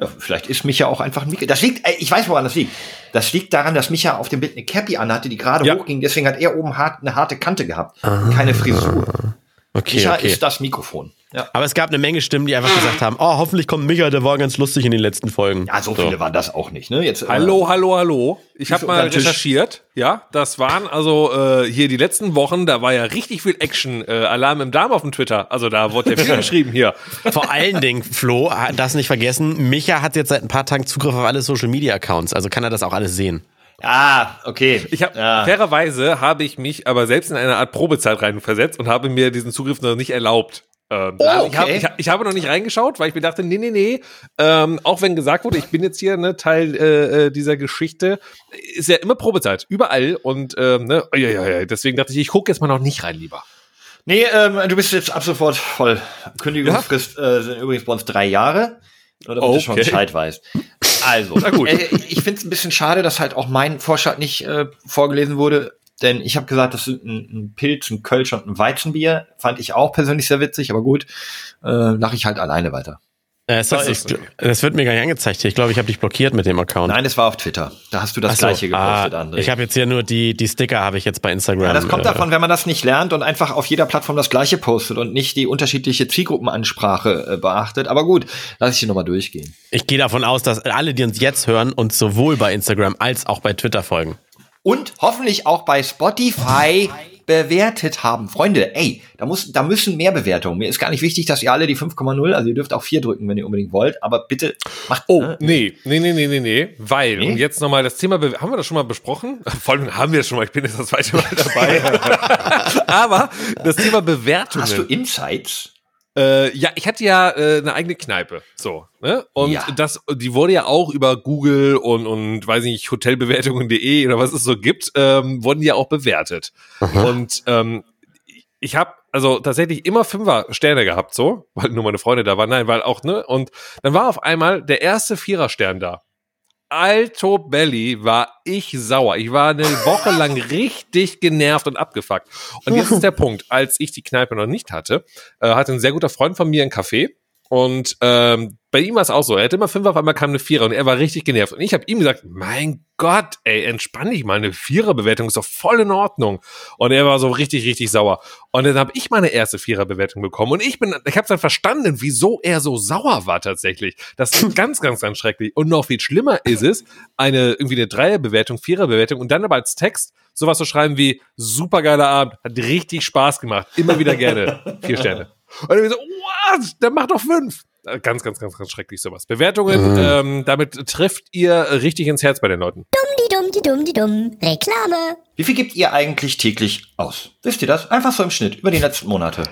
[0.00, 1.46] Ja, vielleicht ist Micha auch einfach ein Mikro.
[1.46, 2.72] Das liegt, ich weiß, woran das liegt.
[3.12, 5.74] Das liegt daran, dass Micha auf dem Bild eine Cappy anhatte, die gerade Ja.
[5.76, 6.00] hochging.
[6.00, 8.00] Deswegen hat er oben hart, eine harte Kante gehabt.
[8.02, 9.34] Keine Frisur.
[9.72, 10.26] Okay, Micha okay.
[10.26, 11.12] ist das Mikrofon.
[11.32, 11.48] Ja.
[11.52, 14.24] Aber es gab eine Menge Stimmen, die einfach gesagt haben, oh, hoffentlich kommt Micha, der
[14.24, 15.66] war ganz lustig in den letzten Folgen.
[15.66, 16.90] ja, so viele waren das auch nicht.
[16.90, 17.04] Ne?
[17.04, 18.40] Jetzt, äh, Hallo, hallo, hallo.
[18.56, 19.84] Ich habe mal recherchiert.
[19.94, 24.02] Ja, das waren also äh, hier die letzten Wochen, da war ja richtig viel Action.
[24.08, 25.52] Äh, Alarm im Darm auf dem Twitter.
[25.52, 26.94] Also da wurde ja viel geschrieben hier.
[27.30, 31.14] Vor allen Dingen, Flo, das nicht vergessen, Micha hat jetzt seit ein paar Tagen Zugriff
[31.14, 33.44] auf alle Social Media Accounts, also kann er das auch alles sehen.
[33.82, 34.86] Ah, okay.
[34.90, 35.44] Ich habe ja.
[35.44, 39.52] fairerweise habe ich mich aber selbst in eine Art Probezeit reinversetzt und habe mir diesen
[39.52, 40.64] Zugriff noch nicht erlaubt.
[40.90, 41.76] Ähm, also ich, habe, okay.
[41.78, 44.02] ich, hab- ich habe noch nicht reingeschaut, weil ich mir dachte, nee, nee, nee.
[44.38, 48.18] Ähm, auch wenn gesagt wurde, ich bin jetzt hier ne, Teil äh, äh, dieser Geschichte,
[48.74, 50.16] ist ja immer Probezeit, überall.
[50.16, 53.02] Und ähm, ne, ja, ja, ja, deswegen dachte ich, ich gucke jetzt mal noch nicht
[53.04, 53.44] rein, lieber.
[54.04, 56.00] Nee, ähm, du bist jetzt ab sofort voll.
[56.40, 58.80] Kündigungsfrist äh, sind übrigens bei uns drei Jahre.
[59.26, 59.84] Nur damit du schon Okay.
[59.84, 60.42] Bescheid weißt.
[61.06, 61.68] Also, Na gut.
[61.68, 65.36] Äh, ich finde es ein bisschen schade, dass halt auch mein Vorschlag nicht äh, vorgelesen
[65.36, 65.78] wurde.
[66.02, 69.26] Denn ich habe gesagt, das sind ein, ein Pilz, ein Kölsch und ein Weizenbier.
[69.38, 71.06] Fand ich auch persönlich sehr witzig, aber gut,
[71.62, 73.00] äh, mache ich halt alleine weiter.
[73.50, 75.40] Äh, sorry, Das ist das wird mir gar nicht angezeigt.
[75.40, 75.48] hier.
[75.48, 76.92] Ich glaube, ich habe dich blockiert mit dem Account.
[76.92, 77.72] Nein, es war auf Twitter.
[77.90, 79.38] Da hast du das so, gleiche gepostet, ah, André.
[79.38, 81.64] Ich habe jetzt hier nur die, die Sticker, habe ich jetzt bei Instagram.
[81.64, 84.16] Ja, das kommt äh, davon, wenn man das nicht lernt und einfach auf jeder Plattform
[84.16, 87.88] das gleiche postet und nicht die unterschiedliche Zielgruppenansprache äh, beachtet.
[87.88, 88.26] Aber gut,
[88.60, 89.52] lass ich hier nochmal durchgehen.
[89.72, 93.26] Ich gehe davon aus, dass alle, die uns jetzt hören, uns sowohl bei Instagram als
[93.26, 94.16] auch bei Twitter folgen.
[94.62, 96.88] Und hoffentlich auch bei Spotify
[97.30, 98.28] bewertet haben.
[98.28, 100.58] Freunde, ey, da, muss, da müssen mehr Bewertungen.
[100.58, 103.00] Mir ist gar nicht wichtig, dass ihr alle die 5,0, also ihr dürft auch 4
[103.00, 104.56] drücken, wenn ihr unbedingt wollt, aber bitte
[104.88, 105.04] macht.
[105.06, 105.36] Oh, ne?
[105.40, 107.30] nee, nee, nee, nee, nee, nee, weil, Nee?
[107.32, 109.40] und jetzt nochmal das Thema, Be- haben wir das schon mal besprochen?
[109.62, 111.82] Vor allem haben wir das schon mal, ich bin jetzt das zweite Mal dabei.
[112.88, 113.30] Aber
[113.62, 114.62] das Thema Bewertungen.
[114.64, 115.72] Hast du Insights?
[116.20, 119.24] Äh, ja, ich hatte ja äh, eine eigene Kneipe, so, ne?
[119.32, 119.64] Und Ja.
[119.74, 124.44] das, die wurde ja auch über Google und und weiß nicht Hotelbewertungen.de oder was es
[124.44, 126.52] so gibt, ähm, wurden ja auch bewertet.
[126.80, 127.84] Und ähm,
[128.60, 132.50] ich habe also tatsächlich immer Fünfer Sterne gehabt, so, weil nur meine Freunde da waren,
[132.50, 133.26] nein, weil auch ne.
[133.26, 133.50] Und
[133.82, 136.02] dann war auf einmal der erste Vierer Stern da.
[136.70, 139.16] Alto Belly war ich sauer.
[139.16, 142.28] Ich war eine Woche lang richtig genervt und abgefuckt.
[142.64, 145.04] Und jetzt ist der Punkt, als ich die Kneipe noch nicht hatte,
[145.40, 147.10] äh, hatte ein sehr guter Freund von mir ein Café.
[147.48, 149.36] Und ähm, bei ihm war es auch so.
[149.36, 151.52] Er hatte immer fünf, auf einmal kam eine Vierer und er war richtig genervt.
[151.52, 155.44] Und ich habe ihm gesagt, mein Gott, ey, entspann dich mal, eine Viererbewertung ist doch
[155.44, 156.40] voll in Ordnung.
[156.78, 158.20] Und er war so richtig, richtig sauer.
[158.52, 160.52] Und dann habe ich meine erste Viererbewertung bekommen.
[160.52, 163.96] Und ich bin, ich habe dann verstanden, wieso er so sauer war tatsächlich.
[164.16, 165.56] Das ist ganz, ganz, ganz schrecklich.
[165.56, 166.84] Und noch viel schlimmer ist es,
[167.16, 172.08] eine irgendwie eine Dreierbewertung, Viererbewertung und dann aber als Text sowas zu schreiben wie supergeiler
[172.08, 175.32] Abend, hat richtig Spaß gemacht, immer wieder gerne, vier Sterne.
[175.62, 176.82] Und dann so, what?
[176.82, 177.64] Der macht doch fünf.
[177.86, 179.26] Äh, Ganz, ganz, ganz, ganz schrecklich sowas.
[179.26, 182.84] Bewertungen, ähm, damit trifft ihr richtig ins Herz bei den Leuten.
[183.18, 184.36] Die dumm, die dumm, die dumm.
[184.42, 185.16] Reklame.
[185.36, 187.30] Wie viel gebt ihr eigentlich täglich aus?
[187.42, 187.90] Wisst ihr das?
[187.90, 189.44] Einfach so im Schnitt, über die letzten Monate.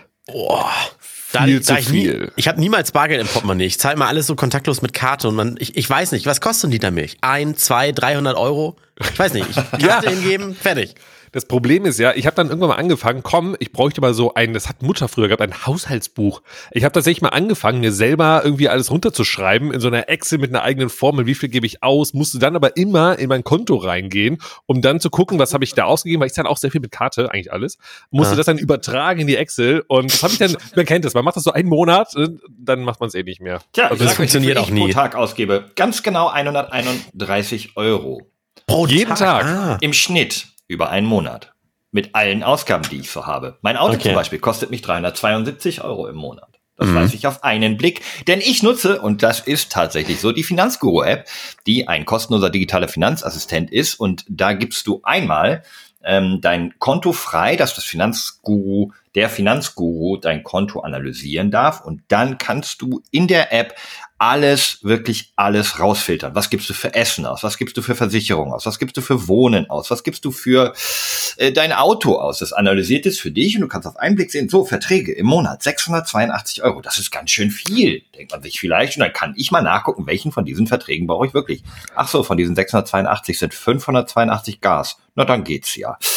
[1.32, 2.32] Da, Viel zu ich nie- viel.
[2.36, 3.66] Ich habe niemals Bargeld im Portemonnaie.
[3.66, 6.40] Ich zahle mal alles so kontaktlos mit Karte und man, ich, ich weiß nicht, was
[6.40, 7.18] kostet die da Milch?
[7.20, 8.76] Ein, zwei, 300 Euro?
[9.12, 9.46] Ich weiß nicht.
[9.50, 10.94] Ich Karte hingeben, fertig.
[11.32, 14.34] Das Problem ist ja, ich habe dann irgendwann mal angefangen, komm, ich bräuchte mal so
[14.34, 16.42] ein, das hat Mutter früher gehabt, ein Haushaltsbuch.
[16.72, 20.50] Ich habe tatsächlich mal angefangen, mir selber irgendwie alles runterzuschreiben in so einer Excel mit
[20.50, 23.76] einer eigenen Formel, wie viel gebe ich aus, musste dann aber immer in mein Konto
[23.76, 26.70] reingehen, um dann zu gucken, was habe ich da ausgegeben, weil ich zahle auch sehr
[26.70, 27.78] viel mit Karte, eigentlich alles,
[28.10, 28.36] musste Ja.
[28.38, 31.24] das dann übertragen in die Excel und das habe ich dann, man kennt das, man
[31.24, 33.60] macht das so einen Monat, äh, dann macht man es eh nicht mehr.
[33.72, 34.80] Tja, Also ich das funktioniert auch nie.
[34.80, 35.70] pro Tag ausgebe.
[35.76, 38.22] Ganz genau 131 Euro.
[38.66, 39.44] Pro Jeden Tag.
[39.46, 39.78] Ah.
[39.80, 41.52] Im Schnitt über einen Monat.
[41.90, 43.58] Mit allen Ausgaben, die ich so habe.
[43.62, 44.08] Mein Auto Okay.
[44.08, 46.58] zum Beispiel kostet mich 372 Euro im Monat.
[46.76, 48.02] Das weiß ich auf einen Blick.
[48.28, 51.26] Denn ich nutze, und das ist tatsächlich so, die Finanzguru-App,
[51.66, 53.96] die ein kostenloser digitaler Finanzassistent ist.
[53.96, 55.64] Und da gibst du einmal
[56.04, 62.38] ähm, dein Konto frei, dass das Finanzguru der Finanzguru dein Konto analysieren darf und dann
[62.38, 63.74] kannst du in der App
[64.18, 66.34] alles, wirklich alles rausfiltern.
[66.34, 67.44] Was gibst du für Essen aus?
[67.44, 68.66] Was gibst du für Versicherung aus?
[68.66, 69.92] Was gibst du für Wohnen aus?
[69.92, 70.72] Was gibst du für
[71.36, 72.40] äh, dein Auto aus?
[72.40, 75.26] Das analysiert es für dich und du kannst auf einen Blick sehen, so Verträge im
[75.26, 76.80] Monat 682 Euro.
[76.80, 78.96] Das ist ganz schön viel, denkt man sich vielleicht.
[78.96, 81.62] Und dann kann ich mal nachgucken, welchen von diesen Verträgen brauche ich wirklich.
[81.94, 84.98] Ach so, von diesen 682 sind 582 Gas.
[85.14, 85.96] Na, dann geht's ja.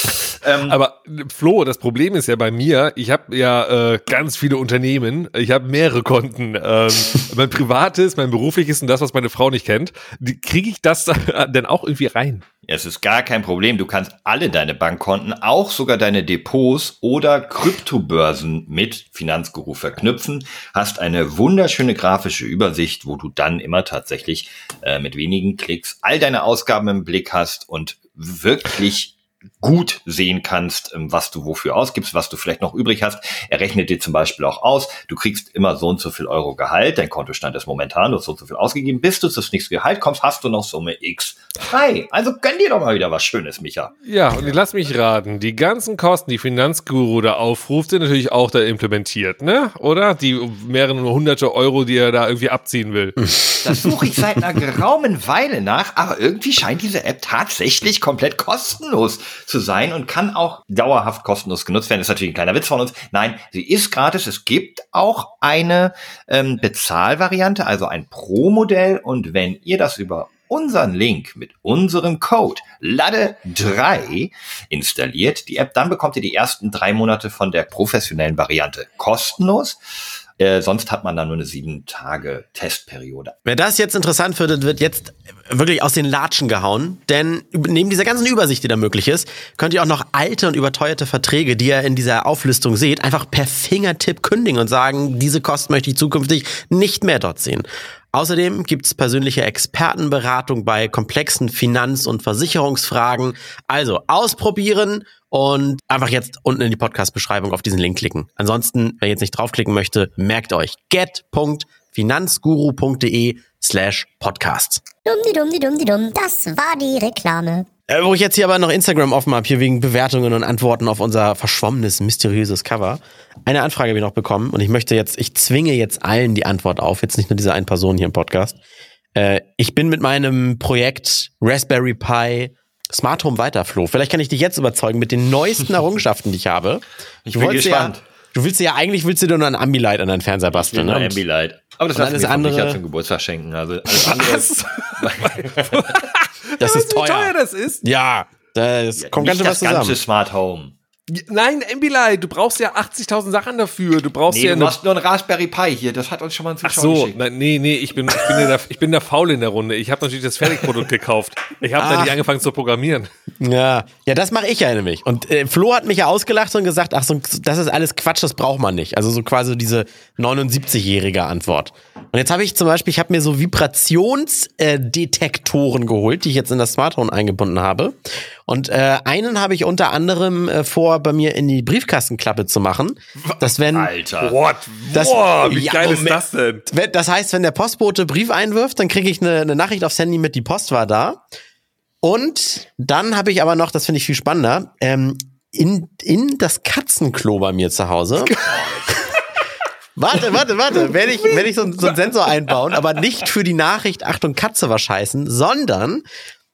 [0.43, 1.01] Ähm, Aber
[1.31, 5.51] Flo, das Problem ist ja bei mir, ich habe ja äh, ganz viele Unternehmen, ich
[5.51, 6.55] habe mehrere Konten.
[6.55, 6.91] Ähm,
[7.35, 9.93] mein privates, mein berufliches und das, was meine Frau nicht kennt.
[10.41, 11.05] Kriege ich das
[11.49, 12.43] denn auch irgendwie rein?
[12.67, 13.77] Es ist gar kein Problem.
[13.77, 20.45] Du kannst alle deine Bankkonten, auch sogar deine Depots oder Kryptobörsen mit Finanzguru verknüpfen.
[20.73, 24.49] Hast eine wunderschöne grafische Übersicht, wo du dann immer tatsächlich
[24.81, 29.17] äh, mit wenigen Klicks all deine Ausgaben im Blick hast und wirklich
[29.61, 33.23] gut sehen kannst, ähm, was du wofür ausgibst, was du vielleicht noch übrig hast.
[33.49, 36.55] Er rechnet dir zum Beispiel auch aus, du kriegst immer so und so viel Euro
[36.55, 39.39] Gehalt, dein Kontostand ist momentan, du hast so und so viel ausgegeben, bis du zu
[39.39, 42.07] das nächste Gehalt kommst, hast du noch Summe X frei.
[42.11, 43.93] Also gönn dir doch mal wieder was Schönes, Micha.
[44.03, 48.51] Ja, und lass mich raten, die ganzen Kosten, die Finanzguru da aufruft, sind natürlich auch
[48.51, 49.71] da implementiert, ne?
[49.79, 50.15] Oder?
[50.15, 50.33] Die
[50.67, 53.13] mehreren hunderte Euro, die er da irgendwie abziehen will.
[53.63, 58.37] Das suche ich seit einer geraumen Weile nach, aber irgendwie scheint diese App tatsächlich komplett
[58.37, 59.19] kostenlos
[59.51, 61.99] zu sein und kann auch dauerhaft kostenlos genutzt werden.
[61.99, 62.93] Das ist natürlich ein kleiner Witz von uns.
[63.11, 64.25] Nein, sie ist gratis.
[64.25, 65.93] Es gibt auch eine
[66.27, 68.97] ähm, Bezahlvariante, also ein Pro-Modell.
[68.97, 74.31] Und wenn ihr das über unseren Link mit unserem Code LADE3
[74.69, 79.79] installiert, die App, dann bekommt ihr die ersten drei Monate von der professionellen Variante kostenlos.
[80.41, 83.33] Äh, sonst hat man dann nur eine sieben Tage Testperiode.
[83.43, 85.13] Wer das jetzt interessant findet, wird jetzt
[85.51, 86.99] wirklich aus den Latschen gehauen.
[87.09, 89.27] Denn neben dieser ganzen Übersicht, die da möglich ist,
[89.57, 93.29] könnt ihr auch noch alte und überteuerte Verträge, die ihr in dieser Auflistung seht, einfach
[93.29, 97.61] per Fingertipp kündigen und sagen, diese Kosten möchte ich zukünftig nicht mehr dort sehen.
[98.13, 103.37] Außerdem gibt's persönliche Expertenberatung bei komplexen Finanz- und Versicherungsfragen.
[103.67, 108.29] Also ausprobieren und einfach jetzt unten in die Podcast-Beschreibung auf diesen Link klicken.
[108.35, 114.81] Ansonsten, wer jetzt nicht draufklicken möchte, merkt euch get.finanzguru.de slash podcasts.
[115.05, 116.11] Dumm, dumm, dumm, dumm.
[116.13, 117.65] Das war die Reklame.
[117.91, 120.87] Äh, wo ich jetzt hier aber noch Instagram offen habe, hier wegen Bewertungen und Antworten
[120.87, 122.99] auf unser verschwommenes, mysteriöses Cover.
[123.43, 126.45] Eine Anfrage habe ich noch bekommen und ich möchte jetzt, ich zwinge jetzt allen die
[126.45, 128.55] Antwort auf, jetzt nicht nur dieser einen Person hier im Podcast.
[129.13, 132.55] Äh, ich bin mit meinem Projekt Raspberry Pi
[132.93, 133.87] Smart Home weiter, Flo.
[133.87, 136.79] Vielleicht kann ich dich jetzt überzeugen mit den neuesten Errungenschaften, die ich habe.
[137.25, 137.97] Ich bin gespannt.
[137.97, 138.03] Ja,
[138.35, 140.95] du willst ja eigentlich willst du dir nur ein Ambilight an deinen Fernseher basteln, ne?
[140.95, 141.61] Ambilight.
[141.77, 143.53] Aber das alles andere zum Geburtstag schenken.
[143.53, 144.63] Also alles
[145.01, 145.83] andere.
[146.61, 147.03] das ist teuer.
[147.03, 147.87] Wie teuer das ist?
[147.87, 149.95] Ja, das Ja, kommt nicht ganz schön was das ganze zusammen.
[149.95, 150.71] Smart Home.
[151.29, 154.01] Nein, Ambilight, du brauchst ja 80.000 Sachen dafür.
[154.01, 155.93] Du brauchst Nee, ja du eine hast nur ein Raspberry Pi hier.
[155.93, 157.17] Das hat uns schon mal ein Ach Zuschauer so, geschickt.
[157.17, 159.73] nein, nee, nee, ich bin, ich bin, der, ich bin der Faul in der Runde.
[159.75, 161.33] Ich habe natürlich das Fertigprodukt gekauft.
[161.59, 162.01] Ich habe da Ach.
[162.03, 163.07] nicht angefangen zu programmieren.
[163.39, 165.03] Ja, ja, das mache ich ja nämlich.
[165.05, 168.21] Und äh, Flo hat mich ja ausgelacht und gesagt, ach so, das ist alles Quatsch,
[168.21, 168.95] das braucht man nicht.
[168.95, 169.85] Also so quasi diese
[170.19, 171.73] 79-jährige Antwort.
[171.95, 176.51] Und jetzt habe ich zum Beispiel, ich habe mir so Vibrationsdetektoren geholt, die ich jetzt
[176.51, 177.93] in das Smartphone eingebunden habe.
[178.51, 182.59] Und äh, einen habe ich unter anderem äh, vor, bei mir in die Briefkastenklappe zu
[182.59, 182.99] machen.
[183.39, 184.29] Dass wenn Alter.
[184.33, 184.57] What?
[184.93, 186.09] Das- Boah, wie Ja, geil ist Moment.
[186.15, 186.61] das denn?
[186.73, 189.97] Wenn- Das heißt, wenn der Postbote Brief einwirft, dann kriege ich eine, eine Nachricht aufs
[189.99, 191.25] Handy mit, die Post war da.
[192.01, 195.17] Und dann habe ich aber noch, das finde ich viel spannender, ähm,
[195.51, 198.25] in, in das Katzenklo bei mir zu Hause.
[199.95, 200.93] warte, warte, warte.
[200.93, 204.33] Werde ich, werde ich so, so einen Sensor einbauen, aber nicht für die Nachricht, Achtung,
[204.35, 206.03] Katze war scheißen, sondern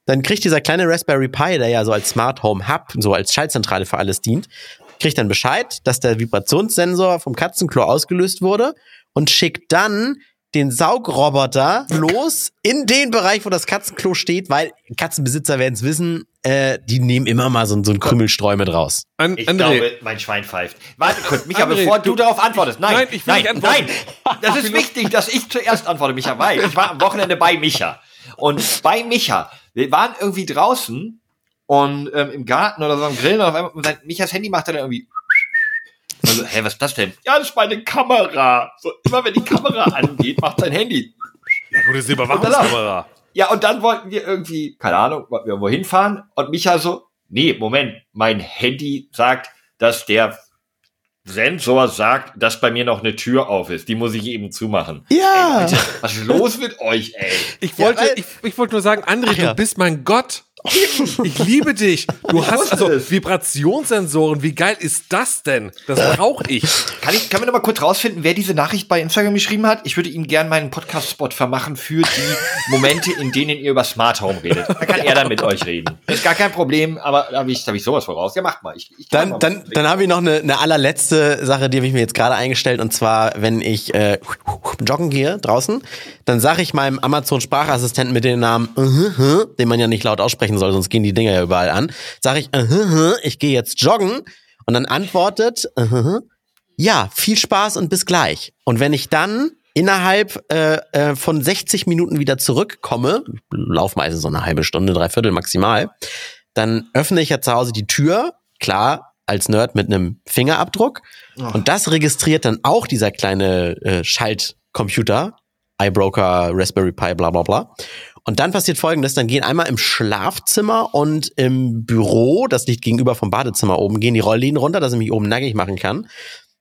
[0.08, 3.32] dann kriegt dieser kleine Raspberry Pi, der ja so als Smart Home Hub, so als
[3.34, 4.48] Schaltzentrale für alles dient,
[5.00, 8.74] kriegt dann Bescheid, dass der Vibrationssensor vom Katzenklo ausgelöst wurde
[9.12, 10.16] und schickt dann
[10.54, 16.24] den Saugroboter los in den Bereich, wo das Katzenklo steht, weil Katzenbesitzer werden es wissen,
[16.42, 19.02] äh, die nehmen immer mal so, so einen Krümelstreu mit raus.
[19.18, 20.78] An, Ich André, glaube, mein Schwein pfeift.
[20.96, 22.80] Warte kurz, Micha, André, bevor du, du- darauf antwortest.
[22.80, 23.86] Nein, Nein, ich will nein, nicht antworten.
[24.24, 24.36] nein.
[24.40, 28.00] Das ist wichtig, dass ich zuerst antworte, Micha, weil ich war am Wochenende bei Micha.
[28.36, 31.20] Und bei Micha, wir waren irgendwie draußen
[31.66, 34.50] und ähm, im Garten oder so am Grillen und auf einmal, und sein, Michas Handy
[34.50, 35.08] macht dann irgendwie
[36.26, 37.12] also, hä, was ist das denn?
[37.24, 38.72] Ja, das ist meine Kamera.
[38.78, 41.14] So, immer wenn die Kamera angeht, macht sein Handy.
[41.70, 43.06] ja gut, das ist die Überwachungskamera.
[43.34, 47.04] Ja, und dann wollten wir irgendwie, keine Ahnung, wollten wir irgendwo hinfahren und Micha so,
[47.28, 50.36] nee, Moment, mein Handy sagt, dass der
[51.28, 53.88] Sensor sagt, dass bei mir noch eine Tür auf ist.
[53.88, 55.04] Die muss ich eben zumachen.
[55.10, 55.58] Ja.
[55.58, 57.30] Ey, Leute, was ist los mit euch, ey?
[57.60, 59.48] Ich wollte, weil- ich, ich wollte nur sagen, André, Ach ja.
[59.50, 60.44] du bist mein Gott.
[61.24, 62.06] Ich liebe dich.
[62.28, 63.10] Du hast also es.
[63.10, 64.42] Vibrationssensoren.
[64.42, 65.72] Wie geil ist das denn?
[65.86, 66.64] Das brauche ich.
[67.00, 69.80] Kann ich, kann wir noch mal kurz rausfinden, wer diese Nachricht bei Instagram geschrieben hat?
[69.84, 74.20] Ich würde ihm gerne meinen Podcast-Spot vermachen für die Momente, in denen ihr über Smart
[74.20, 74.68] Home redet.
[74.68, 75.98] Da kann er dann mit euch reden.
[76.06, 78.34] Ist gar kein Problem, aber da habe ich, da hab ich sowas voraus.
[78.34, 78.74] Ja, macht mal.
[78.76, 81.78] Ich, ich kann mal Dann, dann, dann habe ich noch eine, eine allerletzte Sache, die
[81.78, 82.80] habe ich mir jetzt gerade eingestellt.
[82.80, 84.18] Und zwar, wenn ich äh,
[84.86, 85.82] joggen gehe draußen,
[86.24, 90.20] dann sage ich meinem Amazon-Sprachassistenten mit dem Namen, uh -huh, den man ja nicht laut
[90.48, 93.52] aussprechen soll, sonst gehen die Dinger ja überall an, sage ich, uh -huh, ich gehe
[93.52, 94.22] jetzt joggen.
[94.66, 96.20] Und dann antwortet, uh -huh,
[96.76, 98.52] ja, viel Spaß und bis gleich.
[98.64, 104.28] Und wenn ich dann innerhalb äh, äh, von 60 Minuten wieder zurückkomme, lauf meistens so
[104.28, 105.90] eine halbe Stunde, dreiviertel maximal,
[106.54, 111.02] dann öffne ich ja zu Hause die Tür, klar, als Nerd mit einem Fingerabdruck.
[111.52, 115.36] Und das registriert dann auch dieser kleine äh, Schaltcomputer,
[115.80, 117.74] iBroker, Raspberry Pi, bla bla bla.
[118.28, 123.14] Und dann passiert folgendes, dann gehen einmal im Schlafzimmer und im Büro, das liegt gegenüber
[123.14, 126.08] vom Badezimmer oben, gehen die Rollläden runter, dass ich mich oben nackig machen kann.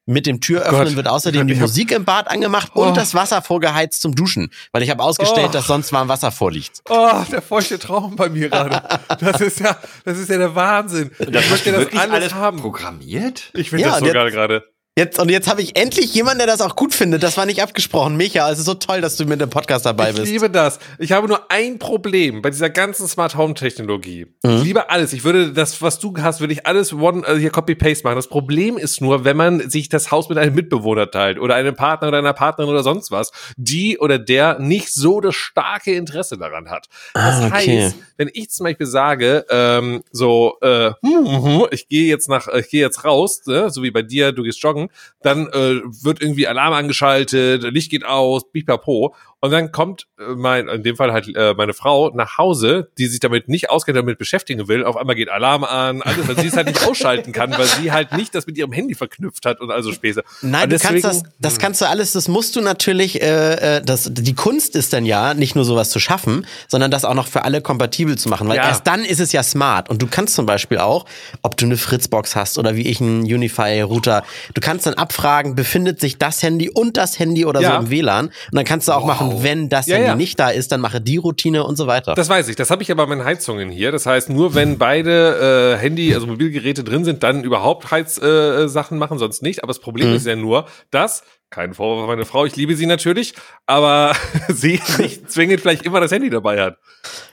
[0.05, 0.95] Mit dem Türöffnen Gott.
[0.95, 2.83] wird außerdem die Musik im Bad angemacht Oh.
[2.85, 5.51] und das Wasser vorgeheizt zum Duschen, weil ich habe ausgestellt, Oh.
[5.51, 6.79] dass sonst warm Wasser vorliegt.
[6.87, 8.81] Oh, der feuchte Traum bei mir gerade.
[9.19, 9.75] Das ist ja,
[10.05, 11.11] das ist ja der Wahnsinn.
[11.19, 12.61] das ich möchte das alles, alles haben.
[12.61, 13.51] programmiert?
[13.53, 14.63] Ich finde Ja, das so geil gerade.
[14.97, 17.21] Jetzt, und jetzt habe ich endlich jemanden, der das auch gut findet.
[17.21, 18.17] Das war nicht abgesprochen.
[18.17, 20.31] Micha, es ist so toll, dass du mit dem Podcast dabei Ich bist.
[20.31, 20.79] liebe das.
[20.97, 24.25] Ich habe nur ein Problem bei dieser ganzen Smart Home Technologie.
[24.41, 24.57] Mhm.
[24.57, 25.13] Ich liebe alles.
[25.13, 28.15] Ich würde das, was du hast, würde ich alles one, also hier Copy Paste machen.
[28.15, 31.75] Das Problem ist nur, wenn man sich das Haus mit einem Mitbewohner teilt oder einem
[31.75, 36.39] Partner oder einer Partnerin oder sonst was, die oder der nicht so das starke Interesse
[36.39, 36.87] daran hat.
[37.13, 37.83] Das Ah, okay.
[37.83, 42.47] heißt, wenn ich zum Beispiel sage, ähm, so, äh, hm, hm, ich gehe jetzt nach,
[42.47, 44.86] ich gehe jetzt raus, ne, so wie bei dir, du gehst joggen,
[45.21, 49.15] dann äh, wird irgendwie Alarm angeschaltet, Licht geht aus, pipapo.
[49.39, 53.05] Und dann kommt äh, mein, in dem Fall halt äh, meine Frau nach Hause, die
[53.05, 54.83] sich damit nicht auskennt, damit beschäftigen will.
[54.83, 57.91] Auf einmal geht Alarm an, alles, weil sie es halt nicht ausschalten kann, weil sie
[57.91, 60.23] halt nicht das mit ihrem Handy verknüpft hat und also Späße.
[60.41, 63.81] Nein, und du kannst das, das kannst du alles, das musst du natürlich, äh, äh,
[63.83, 67.27] das, die Kunst ist dann ja, nicht nur sowas zu schaffen, sondern das auch noch
[67.27, 68.63] für alle kompatibel zu machen, weil Ja.
[68.69, 71.05] erst dann ist es ja smart und du kannst zum Beispiel auch,
[71.43, 74.23] ob du eine Fritzbox hast oder wie ich einen Unify-Router,
[74.55, 77.73] du kannst dann abfragen, befindet sich das Handy und das Handy oder Ja.
[77.73, 80.15] so im WLAN und dann kannst du auch machen, wenn das Ja, Handy ja.
[80.15, 82.13] nicht da ist, dann mache die Routine und so weiter.
[82.15, 82.55] Das weiß ich.
[82.55, 83.91] Das habe ich ja bei meinen Heizungen hier.
[83.91, 88.99] Das heißt, nur wenn beide äh, Handy, also Mobilgeräte drin sind, dann überhaupt Heizsachen äh,
[88.99, 89.63] machen, sonst nicht.
[89.63, 92.85] Aber das Problem ist ja nur, dass kein Vorwurf an meine Frau, ich liebe sie
[92.85, 93.33] natürlich,
[93.65, 94.13] aber
[94.49, 96.77] sie nicht zwingend vielleicht immer das Handy dabei hat.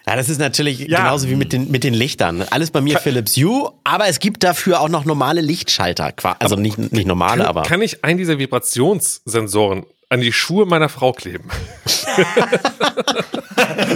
[0.07, 0.99] Ja, das ist natürlich Ja.
[1.01, 2.43] genauso wie mit den, mit den Lichtern.
[2.51, 6.13] Alles bei mir Philips Hue, aber es gibt dafür auch noch normale Lichtschalter.
[6.39, 7.63] Also nicht, nicht normale, Kann, aber.
[7.63, 11.51] kann ich einen dieser Vibrationssensoren an die Schuhe meiner Frau kleben?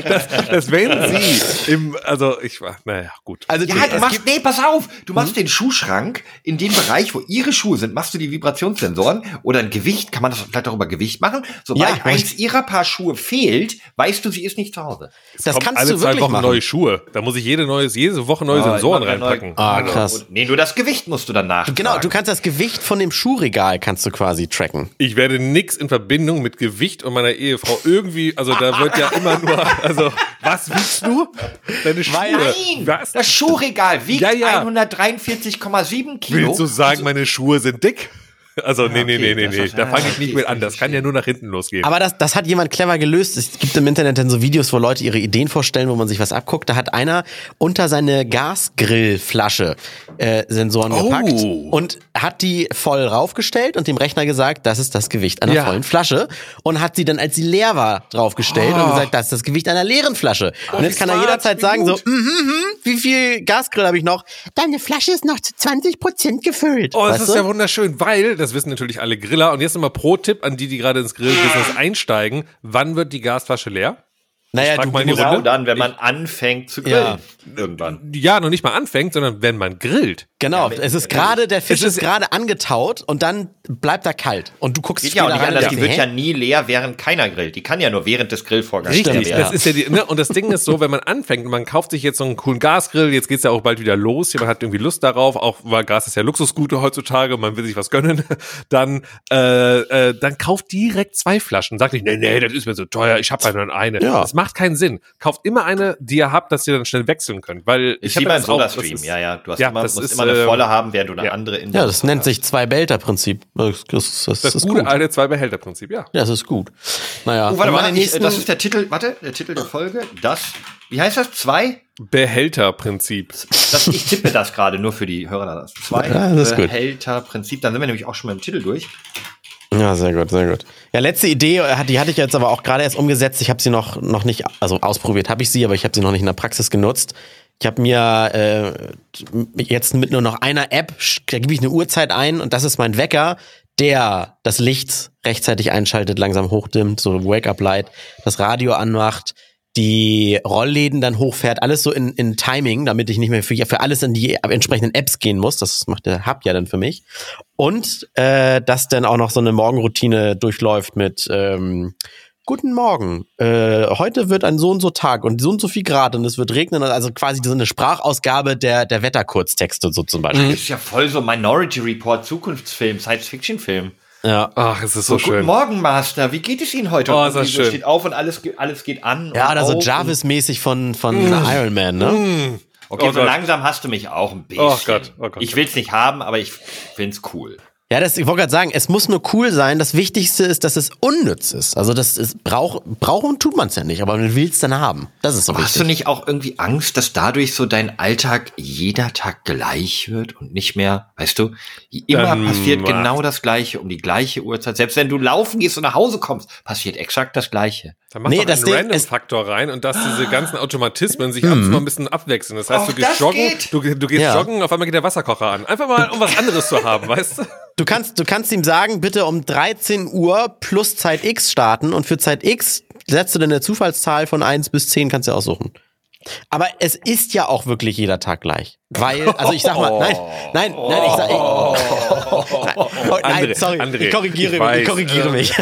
[0.09, 3.45] dass, dass wenn sie im, also ich war, naja, gut.
[3.49, 7.23] also Ja, du machst, nee, pass auf, du machst den Schuhschrank in dem Bereich, wo
[7.29, 10.75] ihre Schuhe sind, machst du die Vibrationssensoren oder ein Gewicht, kann man das vielleicht auch
[10.75, 11.45] über Gewicht machen?
[11.65, 15.11] Sobald Ja, eins ihrer Paar Schuhe fehlt, weißt du, sie ist nicht zu Hause.
[15.43, 16.43] das Kommt kannst alle du zwei wirklich Wochen machen.
[16.43, 17.03] neue Schuhe.
[17.13, 19.53] Da muss ich jede neues, jede Woche neue Ah, Sensoren immer neu- reinpacken.
[19.57, 20.27] Ah, Also, krass.
[20.31, 21.73] Nee, nur das Gewicht musst du dann nach.
[21.75, 24.91] Genau, du kannst das Gewicht von dem Schuhregal kannst du quasi tracken.
[24.99, 26.08] Ich werde nix in Verbindung
[26.43, 31.07] mit Gewicht und meiner Ehefrau irgendwie, also da wird ja immer nur, also was wiegst
[31.07, 31.29] du?
[31.85, 32.15] Deine Schuhe.
[32.15, 33.13] Nein, Was?
[33.13, 34.63] das Schuhregal wiegt Ja, ja.
[34.63, 36.49] 143,7 Kilo.
[36.49, 38.11] Willst du sagen, meine Schuhe sind dick?
[38.65, 39.69] Also, nee, nee, okay, nee, nee, nee.
[39.69, 40.61] Da ja, fange ich okay, nicht mit an.
[40.61, 41.85] Das kann ja nur nach hinten losgehen.
[41.85, 43.37] Aber das, das hat jemand clever gelöst.
[43.37, 46.19] Es gibt im Internet dann so Videos, wo Leute ihre Ideen vorstellen, wo man sich
[46.21, 46.69] was abguckt.
[46.69, 47.25] Da hat einer
[47.59, 49.77] unter seine Gasgrillflasche
[50.19, 51.03] äh, Sensoren Oh.
[51.05, 51.33] gepackt
[51.71, 55.65] und hat die voll raufgestellt und dem Rechner gesagt, das ist das Gewicht einer Ja.
[55.67, 56.29] vollen Flasche
[56.63, 59.69] und hat sie dann, als sie leer war, draufgestellt und gesagt, das ist das Gewicht
[59.69, 60.53] einer leeren Flasche.
[60.73, 61.21] und jetzt kann er Oh.
[61.21, 62.07] jederzeit sagen so, gut.
[62.07, 64.25] mhm, mhm, wie viel Gasgrill habe ich noch?
[64.55, 66.95] Deine Flasche ist noch zu 20 Prozent gefüllt.
[66.95, 67.35] Oh, das Weißt ist du?
[67.39, 69.53] ja wunderschön, weil, das wissen natürlich alle Griller.
[69.53, 72.45] Und jetzt nochmal Pro-Tipp an die, die gerade ins Grillbusiness einsteigen.
[72.63, 74.08] Wann wird die Gasflasche leer?
[74.53, 75.43] Naja, frag du mal die Genau Runde?
[75.45, 77.19] dann, wenn man anfängt zu grillen.
[77.57, 78.13] Irgendwann.
[78.15, 80.27] Ja, noch nicht mal anfängt, sondern wenn man grillt.
[80.39, 84.53] Genau, es ist gerade, der Fisch ist- ist gerade angetaut und dann bleibt er kalt.
[84.59, 86.65] Und du guckst Geht ja auch nicht rein anders, und die wird ja nie leer,
[86.69, 87.57] während keiner grillt.
[87.57, 90.05] Die kann ja nur während des Grillvorgangs Richtig, leer das ist ja die, ne?
[90.05, 92.37] und das Ding ist so, wenn man anfängt und man kauft sich jetzt so einen
[92.37, 95.59] coolen Gasgrill, jetzt geht's ja auch bald wieder los, jemand hat irgendwie Lust darauf, auch
[95.65, 98.23] weil Gas ist ja Luxusgute heutzutage, man will sich was gönnen,
[98.69, 101.79] dann, äh, äh, dann kauft direkt zwei Flaschen.
[101.79, 104.01] Sagt nicht, nee, nee, das ist mir so teuer, ich habe ja nur eine.
[104.03, 104.21] Ja.
[104.21, 105.01] Das macht keinen Sinn.
[105.19, 108.21] Kauft immer eine, die ihr habt, dass ihr dann schnell wechseln könnt, weil ich wie
[108.25, 109.37] habe beim das ist- ja, ja.
[109.37, 111.25] Du hast Ja, immer, das musst ist, immer eine ähm, volle haben, während du eine
[111.27, 111.33] ja.
[111.33, 113.43] andere in Ja, das nennt sich Zwei-Behälter-Prinzip.
[113.55, 114.89] Das, das, das, Das ist gute gut.
[114.89, 116.05] alte Zwei-Behälter-Prinzip, ja.
[116.13, 116.71] Ja, das ist gut.
[117.25, 120.03] Naja, Oh, warte mal, ich, nächsten, das ist der Titel, warte, der Titel der Folge.
[120.23, 120.41] Das,
[120.89, 121.33] wie heißt das?
[121.33, 121.81] Zwei?
[122.01, 123.33] Behälterprinzip.
[123.73, 125.63] Das, ich tippe das gerade nur für die Hörer.
[125.63, 126.55] Das Zwei Ja, das.
[126.55, 127.61] Behälterprinzip.
[127.61, 128.87] Dann sind wir nämlich auch schon mit dem Titel durch.
[129.73, 130.65] Ja, sehr gut, sehr gut.
[130.93, 133.41] Ja, letzte Idee, äh, die hatte ich jetzt aber auch gerade erst umgesetzt.
[133.43, 136.01] Ich habe sie noch, noch nicht, also ausprobiert habe ich sie, aber ich habe sie
[136.01, 137.15] noch nicht in der Praxis genutzt.
[137.61, 140.95] Ich habe mir äh, jetzt mit nur noch einer App,
[141.27, 143.37] da gebe ich eine Uhrzeit ein und das ist mein Wecker,
[143.79, 147.91] der das Licht rechtzeitig einschaltet, langsam hochdimmt, so Wake-up-Light,
[148.25, 149.35] das Radio anmacht,
[149.77, 153.81] die Rollläden dann hochfährt, alles so in, in Timing, damit ich nicht mehr für, für
[153.81, 155.57] alles in die entsprechenden Apps gehen muss.
[155.57, 157.05] Das macht der Hub ja dann für mich.
[157.57, 161.95] Und äh, dass dann auch noch so eine Morgenroutine durchläuft mit ähm,
[162.49, 163.27] Guten Morgen.
[163.37, 166.25] Äh, heute wird ein so und so Tag und so und so viel Grad und
[166.25, 166.83] es wird regnen.
[166.83, 170.53] Also quasi so eine Sprachausgabe der, der Wetterkurztexte so zum Beispiel.
[170.53, 173.93] Das ist ja voll so Minority Report, Zukunftsfilm, Science-Fiction-Film.
[174.23, 174.51] Ja.
[174.57, 175.35] Ach, es ist so, So, schön.
[175.35, 176.33] guten Morgen, Master.
[176.33, 177.15] Wie geht es Ihnen heute?
[177.15, 177.67] Oh, ist das schön.
[177.67, 179.33] steht auf und alles, alles geht an.
[179.35, 182.11] Ja, oder so Jarvis-mäßig von, von Iron Man, ne?
[182.13, 183.27] und- Okay, Oh so Gott.
[183.27, 184.65] langsam hast du mich auch ein bisschen.
[184.65, 185.43] Oh Gott, oh Gott.
[185.43, 187.59] Ich will's nicht haben, aber ich find's cool.
[187.91, 189.79] Ja, das, ich wollte gerade sagen, es muss nur cool sein.
[189.79, 191.75] Das Wichtigste ist, dass es unnütz ist.
[191.75, 194.75] Also das ist, brauch, brauchen tut man es ja nicht, aber man will es dann
[194.79, 195.09] haben.
[195.23, 195.87] Das ist so Hast du wichtig.
[195.87, 200.77] nicht auch irgendwie Angst, dass dadurch so dein Alltag jeder Tag gleich wird und nicht
[200.77, 201.53] mehr, weißt du,
[202.07, 204.77] immer Dann passiert macht- genau das Gleiche um die gleiche Uhrzeit.
[204.77, 207.95] Selbst wenn du laufen gehst und nach Hause kommst, passiert exakt das Gleiche.
[208.11, 211.79] Da macht Nee, das einen Random-Faktor rein und dass diese ganzen Automatismen sich abends mal
[211.79, 212.59] ein bisschen abwechseln.
[212.59, 214.35] Das heißt, Auch du gehst joggen, du, du gehst Ja.
[214.39, 215.65] joggen, auf einmal geht der Wasserkocher an.
[215.65, 217.43] Einfach mal, um was anderes zu haben, weißt du?
[217.79, 222.07] Du kannst, du kannst ihm sagen, bitte um 13 Uhr plus Zeit X starten und
[222.07, 225.73] für Zeit X setzt du dann eine Zufallszahl von 1 bis 10, kannst du aussuchen.
[226.51, 228.78] Aber es ist ja auch wirklich jeder Tag gleich.
[228.91, 230.17] Weil, also ich sag mal, nein,
[230.55, 231.41] nein, nein, ich sag, ich, nein,
[232.75, 232.89] oh,
[233.23, 235.53] nein, André, sorry, André, ich korrigiere ich mich, ich weiß, korrigiere äh, mich.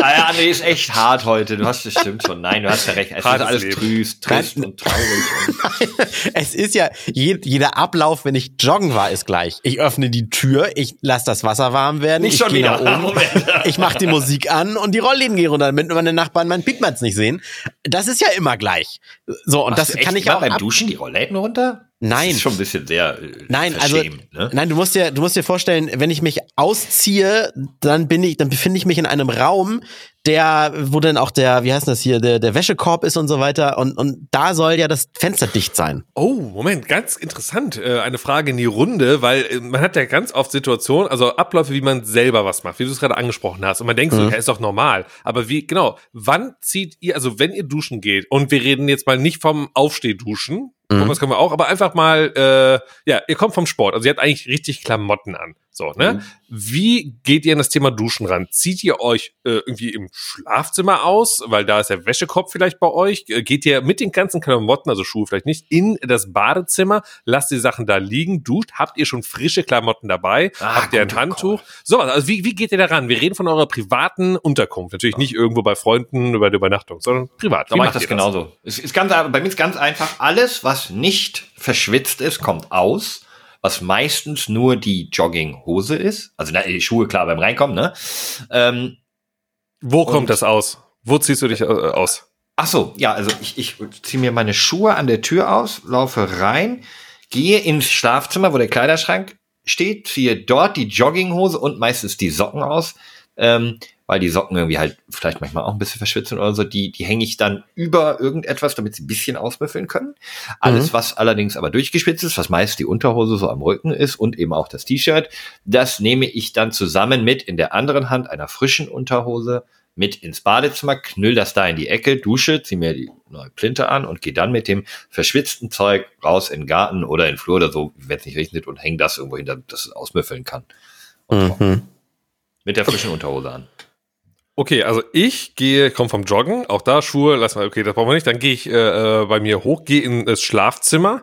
[0.00, 1.56] Ah ja, André ist echt hart heute.
[1.56, 2.40] Du hast das stimmt schon.
[2.40, 3.12] Nein, du hast ja recht.
[3.12, 3.74] Es ist Hartes alles Leben.
[3.76, 4.98] trüst, trist und traurig.
[5.46, 9.60] Und Es ist ja, je, jeder Ablauf, wenn ich joggen war, ist gleich.
[9.62, 12.80] Ich öffne die Tür, ich lasse das Wasser warm werden, Nicht ich schon gehe nach
[12.80, 13.06] wieder.
[13.06, 13.20] oben,
[13.64, 17.00] ich mache die Musik an und die Rollläden gehen runter, damit meine Nachbarn meinen Piepmatz
[17.00, 17.42] nicht sehen.
[17.84, 18.98] Das ist ja immer gleich.
[19.44, 21.91] So, und Machst das du kann ich auch beim Duschen die Rollläden runter?
[22.04, 22.28] Nein.
[22.28, 24.50] Das ist schon ein bisschen sehr äh, Nein, also ne?
[24.52, 28.36] nein, du musst dir, du musst dir vorstellen, wenn ich mich ausziehe, dann bin ich,
[28.36, 29.82] dann befinde ich mich in einem Raum,
[30.26, 33.38] der, wo dann auch der, wie heißt das hier, der, der Wäschekorb ist und so
[33.38, 33.78] weiter.
[33.78, 36.02] Und, und da soll ja das Fenster dicht sein.
[36.14, 37.76] Oh, Moment, ganz interessant.
[37.76, 41.36] Äh, eine Frage in die Runde, weil äh, man hat ja ganz oft Situationen, also
[41.36, 43.80] Abläufe, wie man selber was macht, wie du es gerade angesprochen hast.
[43.80, 45.06] Und man denkt so, ja, ist doch normal.
[45.22, 49.06] Aber wie, genau, wann zieht ihr, also wenn ihr duschen geht, und wir reden jetzt
[49.06, 51.08] mal nicht vom Aufstehduschen, mhm.
[51.08, 54.10] das können wir auch, aber einfach mal, äh, ja, ihr kommt vom Sport, also ihr
[54.10, 55.54] habt eigentlich richtig Klamotten an.
[55.74, 56.22] So, ne?
[56.50, 58.46] Wie geht ihr an das Thema Duschen ran?
[58.50, 62.88] Zieht ihr euch äh, irgendwie im Schlafzimmer aus, weil da ist der Wäschekorb vielleicht bei
[62.88, 63.24] euch?
[63.28, 67.50] Äh, Geht ihr mit den ganzen Klamotten, also Schuhe vielleicht nicht, in das Badezimmer, lasst
[67.52, 70.52] die Sachen da liegen, duscht, habt ihr schon frische Klamotten dabei?
[70.60, 71.62] Ah, habt ihr ein Handtuch?
[71.84, 73.08] So, also wie, wie geht ihr da ran?
[73.08, 74.92] Wir reden von eurer privaten Unterkunft.
[74.92, 77.70] Natürlich nicht irgendwo bei Freunden über die Übernachtung, sondern privat.
[77.70, 78.52] Da mache ich macht das genauso.
[78.62, 83.24] Es ist ganz, bei mir ist ganz einfach, alles, was nicht verschwitzt ist, kommt aus.
[83.62, 86.34] Was meistens nur die Jogginghose ist.
[86.36, 87.94] Also na, die Schuhe, klar, beim Reinkommen, ne?
[88.50, 88.98] Ähm,
[89.80, 90.78] Wo kommt das aus?
[91.04, 92.32] Wo ziehst du dich äh, aus?
[92.56, 96.40] ach so, ja, also ich, ich ziehe mir meine Schuhe an der Tür aus, laufe
[96.40, 96.84] rein,
[97.30, 102.62] gehe ins Schlafzimmer, wo der Kleiderschrank steht, ziehe dort die Jogginghose und meistens die Socken
[102.62, 102.94] aus,
[103.36, 103.78] ähm,
[104.12, 107.06] weil die Socken irgendwie halt vielleicht manchmal auch ein bisschen verschwitzen oder so, die, die
[107.06, 110.16] hänge ich dann über irgendetwas, damit sie ein bisschen ausmüffeln können.
[110.60, 114.38] Alles, was allerdings aber durchgespitzt ist, was meist die Unterhose so am Rücken ist und
[114.38, 115.30] eben auch das T-Shirt,
[115.64, 120.42] das nehme ich dann zusammen mit in der anderen Hand einer frischen Unterhose mit ins
[120.42, 124.20] Badezimmer, knüll das da in die Ecke, dusche, zieh mir die neue Plinte an und
[124.20, 127.72] gehe dann mit dem verschwitzten Zeug raus in den Garten oder in den Flur oder
[127.72, 130.64] so, wenn es nicht regnet und häng das irgendwo hin, damit das es ausmüffeln kann.
[131.30, 131.84] Mhm.
[132.64, 133.66] Mit der frischen Unterhose an.
[134.54, 138.08] Okay, also ich gehe, komme vom Joggen, auch da Schuhe, lass mal, okay, das brauchen
[138.08, 138.26] wir nicht.
[138.26, 141.22] Dann gehe ich äh, äh, bei mir hoch, gehe in das Schlafzimmer,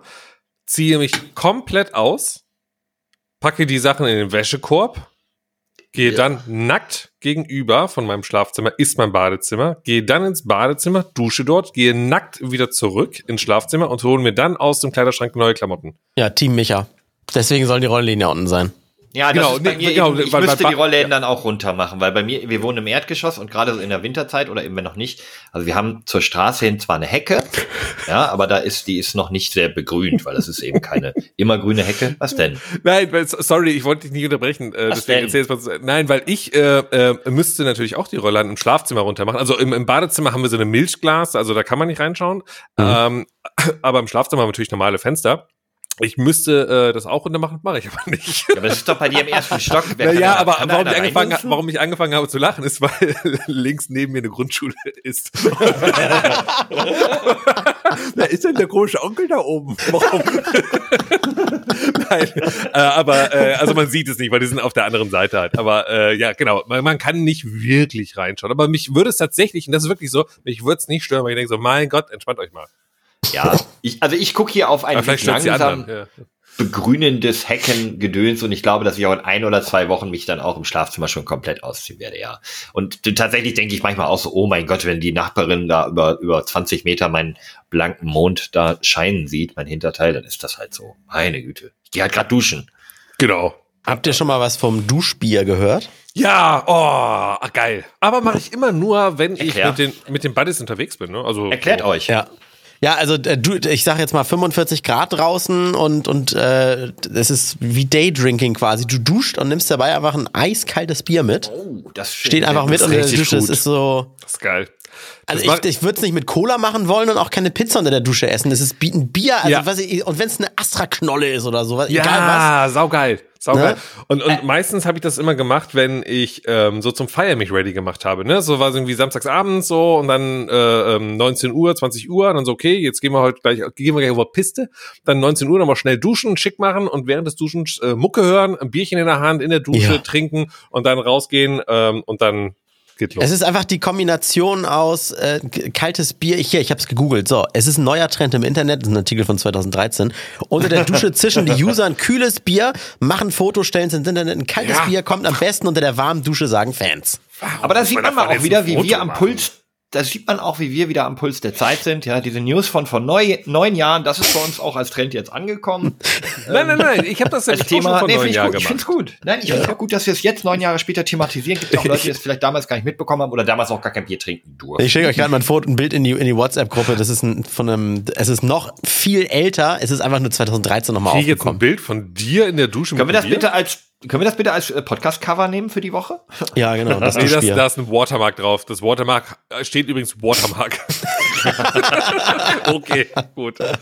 [0.66, 2.44] ziehe mich komplett aus,
[3.40, 5.12] packe die Sachen in den Wäschekorb,
[5.92, 6.18] gehe Ja.
[6.18, 11.74] dann nackt gegenüber von meinem Schlafzimmer, ist mein Badezimmer, gehe dann ins Badezimmer, dusche dort,
[11.74, 16.00] gehe nackt wieder zurück ins Schlafzimmer und hole mir dann aus dem Kleiderschrank neue Klamotten.
[16.18, 16.88] Ja, Team Micha.
[17.36, 18.72] Deswegen sollen die Rolllinien ja unten sein.
[19.12, 21.10] Ja, das Genau, ist bei nee, mir genau, eben, ich weil- müsste weil- die Rollläden
[21.10, 23.90] dann auch runter machen, weil bei mir, wir wohnen im Erdgeschoss und gerade so in
[23.90, 27.08] der Winterzeit oder eben wenn noch nicht, also wir haben zur Straße hin zwar eine
[27.08, 27.44] Hecke,
[28.08, 31.16] ja, aber da ist, die ist noch nicht sehr begrünt, weil das ist eben keine
[31.38, 32.16] immergrüne Hecke.
[32.20, 32.60] Was denn?
[32.84, 34.76] Nein, weil, sorry, ich wollte dich nicht unterbrechen.
[34.76, 35.46] Äh, Was deswegen denn?
[35.48, 35.80] jetzt mal.
[35.82, 39.38] Nein, weil ich äh, äh, müsste natürlich auch die Rollladen im Schlafzimmer runter machen.
[39.38, 42.44] Also im, im Badezimmer haben wir so eine Milchglas, also da kann man nicht reinschauen.
[42.78, 43.26] Ähm,
[43.82, 45.48] aber im Schlafzimmer haben wir natürlich normale Fenster.
[46.02, 48.48] Ich müsste äh, das auch runter machen, mache ich aber nicht.
[48.50, 49.84] Ja, aber das ist doch bei dir im ersten Stock.
[49.98, 52.80] Wer Naja, da- aber da warum ich, angefangen, warum ich angefangen habe zu lachen, ist,
[52.82, 53.16] weil
[53.48, 55.32] links neben mir eine Grundschule ist.
[58.16, 59.76] Wer ist denn der komische Onkel da oben?
[59.92, 60.22] Warum?
[62.10, 62.32] Nein,
[62.74, 65.40] äh, aber äh, also man sieht es nicht, weil die sind auf der anderen Seite
[65.40, 65.58] halt.
[65.58, 68.52] Aber äh, ja, genau, man, man kann nicht wirklich reinschauen.
[68.52, 71.24] Aber mich würde es tatsächlich, und das ist wirklich so, mich würde es nicht stören,
[71.24, 72.68] weil ich denke so, mein Gott, entspannt euch mal.
[73.32, 75.86] Ja, ich, also ich gucke hier auf ein langsam.
[75.88, 76.08] Ja.
[76.58, 80.42] begrünendes Heckengedöns und ich glaube, dass ich auch in ein oder zwei Wochen mich dann
[80.42, 82.42] auch im Schlafzimmer schon komplett ausziehen werde, ja.
[82.74, 86.20] Und tatsächlich denke ich manchmal auch so, oh mein Gott, wenn die Nachbarin da über,
[86.20, 87.38] über 20 Meter meinen
[87.70, 90.96] blanken Mond da scheinen sieht, mein Hinterteil, dann ist das halt so.
[91.08, 91.72] Meine Güte.
[91.86, 92.70] Ich gehe halt gerade duschen.
[93.20, 93.56] Genau.
[93.86, 95.90] Habt ihr schon mal was vom Duschbier gehört?
[96.14, 97.86] Ja, oh, geil.
[98.00, 101.12] Aber mache ich immer nur, wenn ich mit den, mit den Buddies unterwegs bin.
[101.12, 101.24] Ne?
[101.24, 101.86] Also, Erklärt so.
[101.86, 102.08] euch.
[102.08, 102.28] Ja.
[102.82, 107.30] Ja, also äh, du, ich sag jetzt mal 45 Grad draußen und und äh, es
[107.30, 108.86] ist wie Daydrinking quasi.
[108.88, 111.52] Du duscht und nimmst dabei einfach ein eiskaltes Bier mit.
[111.54, 113.38] Oh, das Steht einfach mit unter der Dusche.
[113.38, 113.50] Es gut.
[113.50, 114.16] ist so.
[114.22, 114.68] Das ist geil.
[115.28, 117.80] Also Das ich, ich würde es nicht mit Cola machen wollen und auch keine Pizza
[117.80, 118.52] unter der Dusche essen.
[118.52, 119.66] Es ist ein Bier, also Ja.
[119.66, 122.14] was ich, und wenn es eine Astra-Knolle ist oder sowas, egal was.
[122.16, 123.20] Ja, saugeil.
[123.42, 123.76] Saugeil.
[123.76, 123.78] Ne?
[124.10, 127.52] Und, und meistens habe ich das immer gemacht, wenn ich ähm, so zum Feier mich
[127.54, 128.26] ready gemacht habe.
[128.26, 128.42] Ne?
[128.42, 132.36] So war es irgendwie samstagsabends so und dann äh, ähm, 19 Uhr, 20 Uhr, und
[132.36, 134.70] dann so, okay, jetzt gehen wir heute gleich, gehen wir gleich über Piste.
[135.06, 138.58] Dann 19 Uhr nochmal schnell duschen, schick machen und während des Duschens äh, Mucke hören,
[138.60, 139.98] ein Bierchen in der Hand, in der Dusche Ja.
[140.00, 142.56] trinken und dann rausgehen ähm, und dann
[143.00, 143.26] geht los.
[143.26, 145.40] Es ist einfach die Kombination aus äh,
[145.74, 146.38] kaltes Bier.
[146.38, 147.28] Ich, hier, ich habe es gegoogelt.
[147.28, 148.84] So, es ist ein neuer Trend im Internet.
[148.84, 150.14] Das ist ein Artikel von 2013.
[150.50, 154.38] Unter der Dusche zischen die User ein kühles Bier, machen Fotos, stellen es ins Internet.
[154.38, 154.86] Ein kaltes Ja.
[154.86, 157.20] Bier kommt am besten unter der warmen Dusche, sagen Fans.
[157.62, 159.14] Aber da sieht man mal auch wieder, wie Foto wir am?
[159.14, 159.52] Puls,
[159.92, 162.06] da sieht man auch, wie wir wieder am Puls der Zeit sind.
[162.06, 165.16] Ja, diese News von vor neu, neun Jahren, das ist bei uns auch als Trend
[165.16, 165.96] jetzt angekommen.
[166.48, 168.52] nein, nein, nein, ich habe das ja Als Thema, vor nee, neun finde ich Jahren
[168.52, 168.62] gut.
[168.62, 168.86] Ich gemacht.
[168.86, 169.18] finde es gut.
[169.26, 171.60] Nein, ich finde es auch gut, dass wir es jetzt neun Jahre später thematisieren.
[171.60, 173.92] Gibt auch Leute, die es vielleicht damals gar nicht mitbekommen haben oder damals auch gar
[173.92, 174.86] kein Bier trinken durften.
[174.86, 176.96] Ich schicke euch gerade mal ein Foto, ein Bild in die, in die WhatsApp-Gruppe.
[176.96, 179.80] Das ist ein, von einem, es ist noch viel älter.
[179.82, 181.60] Es ist einfach nur 2013 nochmal Kriege ich jetzt ein aufgekommen.
[181.60, 183.36] Bild von dir in der Dusche Können wir das Bier?
[183.36, 186.22] bitte als können wir das bitte als äh, Podcast-Cover nehmen für die Woche?
[186.56, 187.02] Ja, genau.
[187.02, 188.64] Das Nee, das, da ist ein Watermark drauf.
[188.64, 190.80] Das Watermark äh, steht übrigens Watermark.
[192.74, 193.60] okay, gut.
[193.60, 193.74] äh,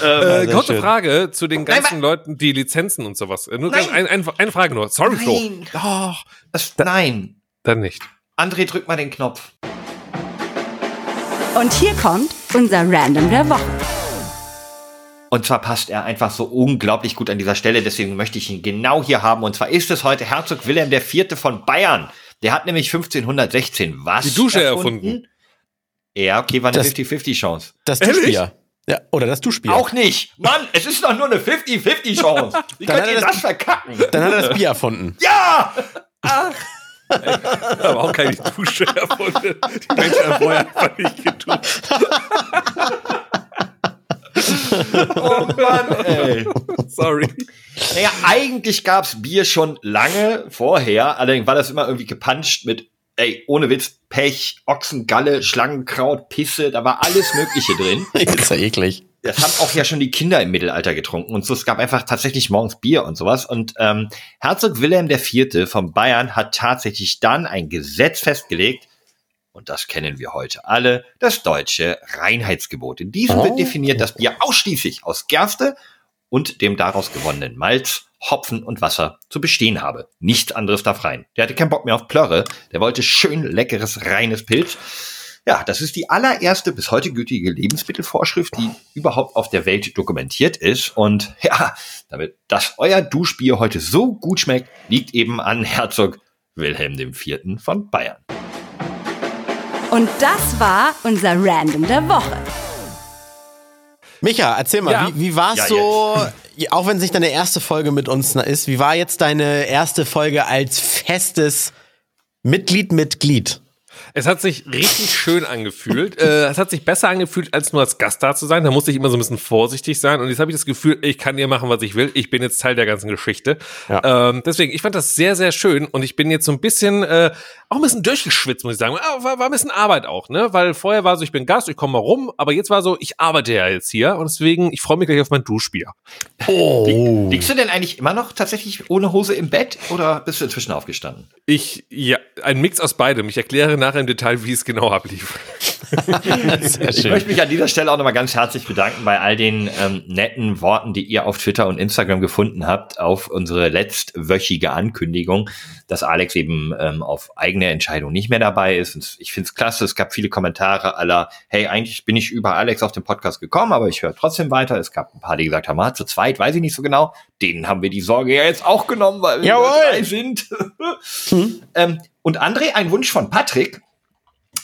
[0.00, 0.80] sehr kurze schön.
[0.80, 3.48] Frage zu den Nein, ganzen Leuten, die Lizenzen und sowas.
[3.48, 3.90] Nur Nein.
[3.90, 4.88] ein, ein, eine Frage nur.
[4.88, 5.32] Sorry, Flo.
[5.32, 5.66] Nein.
[5.72, 6.24] Doch.
[6.52, 7.42] Das, nein.
[7.62, 8.02] Dann nicht.
[8.38, 9.52] André, drück mal den Knopf.
[11.54, 13.95] Und hier kommt unser Random der Woche.
[15.30, 18.62] Und zwar passt er einfach so unglaublich gut an dieser Stelle, deswegen möchte ich ihn
[18.62, 19.42] genau hier haben.
[19.42, 21.36] Und zwar ist es heute Herzog Wilhelm IV.
[21.38, 22.10] von Bayern.
[22.42, 24.24] Der hat nämlich 1516 was?
[24.24, 25.26] Die Dusche erfunden.
[26.14, 27.72] Ja, okay, war eine Das- 50-50 Chance.
[27.84, 28.16] Das Ehrlich?
[28.16, 28.52] Duschbier.
[28.88, 29.72] Ja, oder das Duschbier.
[29.74, 30.32] Auch nicht.
[30.38, 32.56] Mann, es ist doch nur eine 50-50 Chance.
[32.78, 33.98] Wie Dann könnt hat ihr er das, das- verkacken?
[34.12, 35.16] Dann hat er das Bier erfunden.
[35.20, 35.74] Ja!
[37.08, 39.54] Aber auch keine Dusche erfunden.
[39.90, 41.82] Die Menschen haben vorher einfach nicht geduscht.
[45.16, 46.46] Oh Mann, ey.
[46.88, 47.28] Sorry.
[47.94, 53.44] Naja, eigentlich gab's Bier schon lange vorher, allerdings war das immer irgendwie gepanscht mit, ey,
[53.46, 58.06] ohne Witz, Pech, Ochsengalle, Schlangenkraut, Pisse, da war alles Mögliche drin.
[58.14, 59.04] ist ja eklig.
[59.26, 61.52] Das haben auch ja schon die Kinder im Mittelalter getrunken und so.
[61.52, 63.44] Es gab einfach tatsächlich morgens Bier und sowas.
[63.44, 64.08] Und ähm,
[64.40, 65.68] Herzog Wilhelm IV.
[65.68, 68.86] von Bayern hat tatsächlich dann ein Gesetz festgelegt,
[69.56, 73.00] und das kennen wir heute alle, das deutsche Reinheitsgebot.
[73.00, 73.56] In diesem wird Oh.
[73.56, 75.76] definiert, dass Bier ausschließlich aus Gerste
[76.28, 80.08] und dem daraus gewonnenen Malz, Hopfen und Wasser zu bestehen habe.
[80.20, 81.26] Nichts anderes darf rein.
[81.36, 84.76] Der hatte keinen Bock mehr auf Plörre, der wollte schön leckeres, reines Pilz.
[85.46, 90.56] Ja, das ist die allererste bis heute gültige Lebensmittelvorschrift, die überhaupt auf der Welt dokumentiert
[90.56, 90.96] ist.
[90.96, 91.74] Und ja,
[92.08, 96.18] damit das euer Duschbier heute so gut schmeckt, liegt eben an Herzog
[96.56, 97.62] Wilhelm IV.
[97.62, 98.16] von Bayern.
[99.90, 102.36] Und das war unser Random der Woche.
[104.20, 105.08] Micha, erzähl mal, Ja.
[105.08, 106.26] wie, wie war es Ja, so,
[106.70, 110.04] auch wenn es nicht deine erste Folge mit uns ist, wie war jetzt deine erste
[110.06, 111.72] Folge als festes
[112.42, 113.60] Mitglied mit Glied?
[114.16, 116.18] Es hat sich richtig schön angefühlt.
[116.18, 118.64] äh, es hat sich besser angefühlt, als nur als Gast da zu sein.
[118.64, 120.22] Da musste ich immer so ein bisschen vorsichtig sein.
[120.22, 122.10] Und jetzt habe ich das Gefühl, ich kann hier machen, was ich will.
[122.14, 123.58] Ich bin jetzt Teil der ganzen Geschichte.
[123.90, 124.30] Ja.
[124.30, 125.84] Ähm, deswegen, ich fand das sehr, sehr schön.
[125.84, 127.30] Und ich bin jetzt so ein bisschen, äh,
[127.68, 128.96] auch ein bisschen durchgeschwitzt, muss ich sagen.
[128.98, 130.48] Ah, War, war ein bisschen Arbeit auch, ne?
[130.52, 132.32] Weil vorher war so, ich bin Gast, ich komme mal rum.
[132.38, 134.16] Aber jetzt war so, ich arbeite ja jetzt hier.
[134.16, 135.90] Und deswegen, ich freue mich gleich auf mein Duschbier.
[136.46, 137.28] Oh.
[137.30, 140.72] Liegst du denn eigentlich immer noch tatsächlich ohne Hose im Bett oder bist du inzwischen
[140.72, 141.28] aufgestanden?
[141.44, 143.28] Ich, ja, ein Mix aus beidem.
[143.28, 145.38] Ich erkläre nachher im Detail, wie es genau ablief.
[146.88, 150.02] Ich möchte mich an dieser Stelle auch nochmal ganz herzlich bedanken bei all den ähm,
[150.08, 155.48] netten Worten, die ihr auf Twitter und Instagram gefunden habt, auf unsere letztwöchige Ankündigung,
[155.86, 158.96] dass Alex eben ähm, auf eigene Entscheidung nicht mehr dabei ist.
[158.96, 162.56] Und ich finde es klasse, es gab viele Kommentare aller, hey, eigentlich bin ich über
[162.56, 164.76] Alex auf den Podcast gekommen, aber ich höre trotzdem weiter.
[164.78, 167.14] Es gab ein paar, die gesagt haben, ah, zu zweit, weiß ich nicht so genau.
[167.40, 169.68] Denen haben wir die Sorge ja jetzt auch genommen, weil wir Jawohl.
[169.90, 170.48] drei sind.
[171.76, 173.82] ähm, und André, ein Wunsch von Patrick,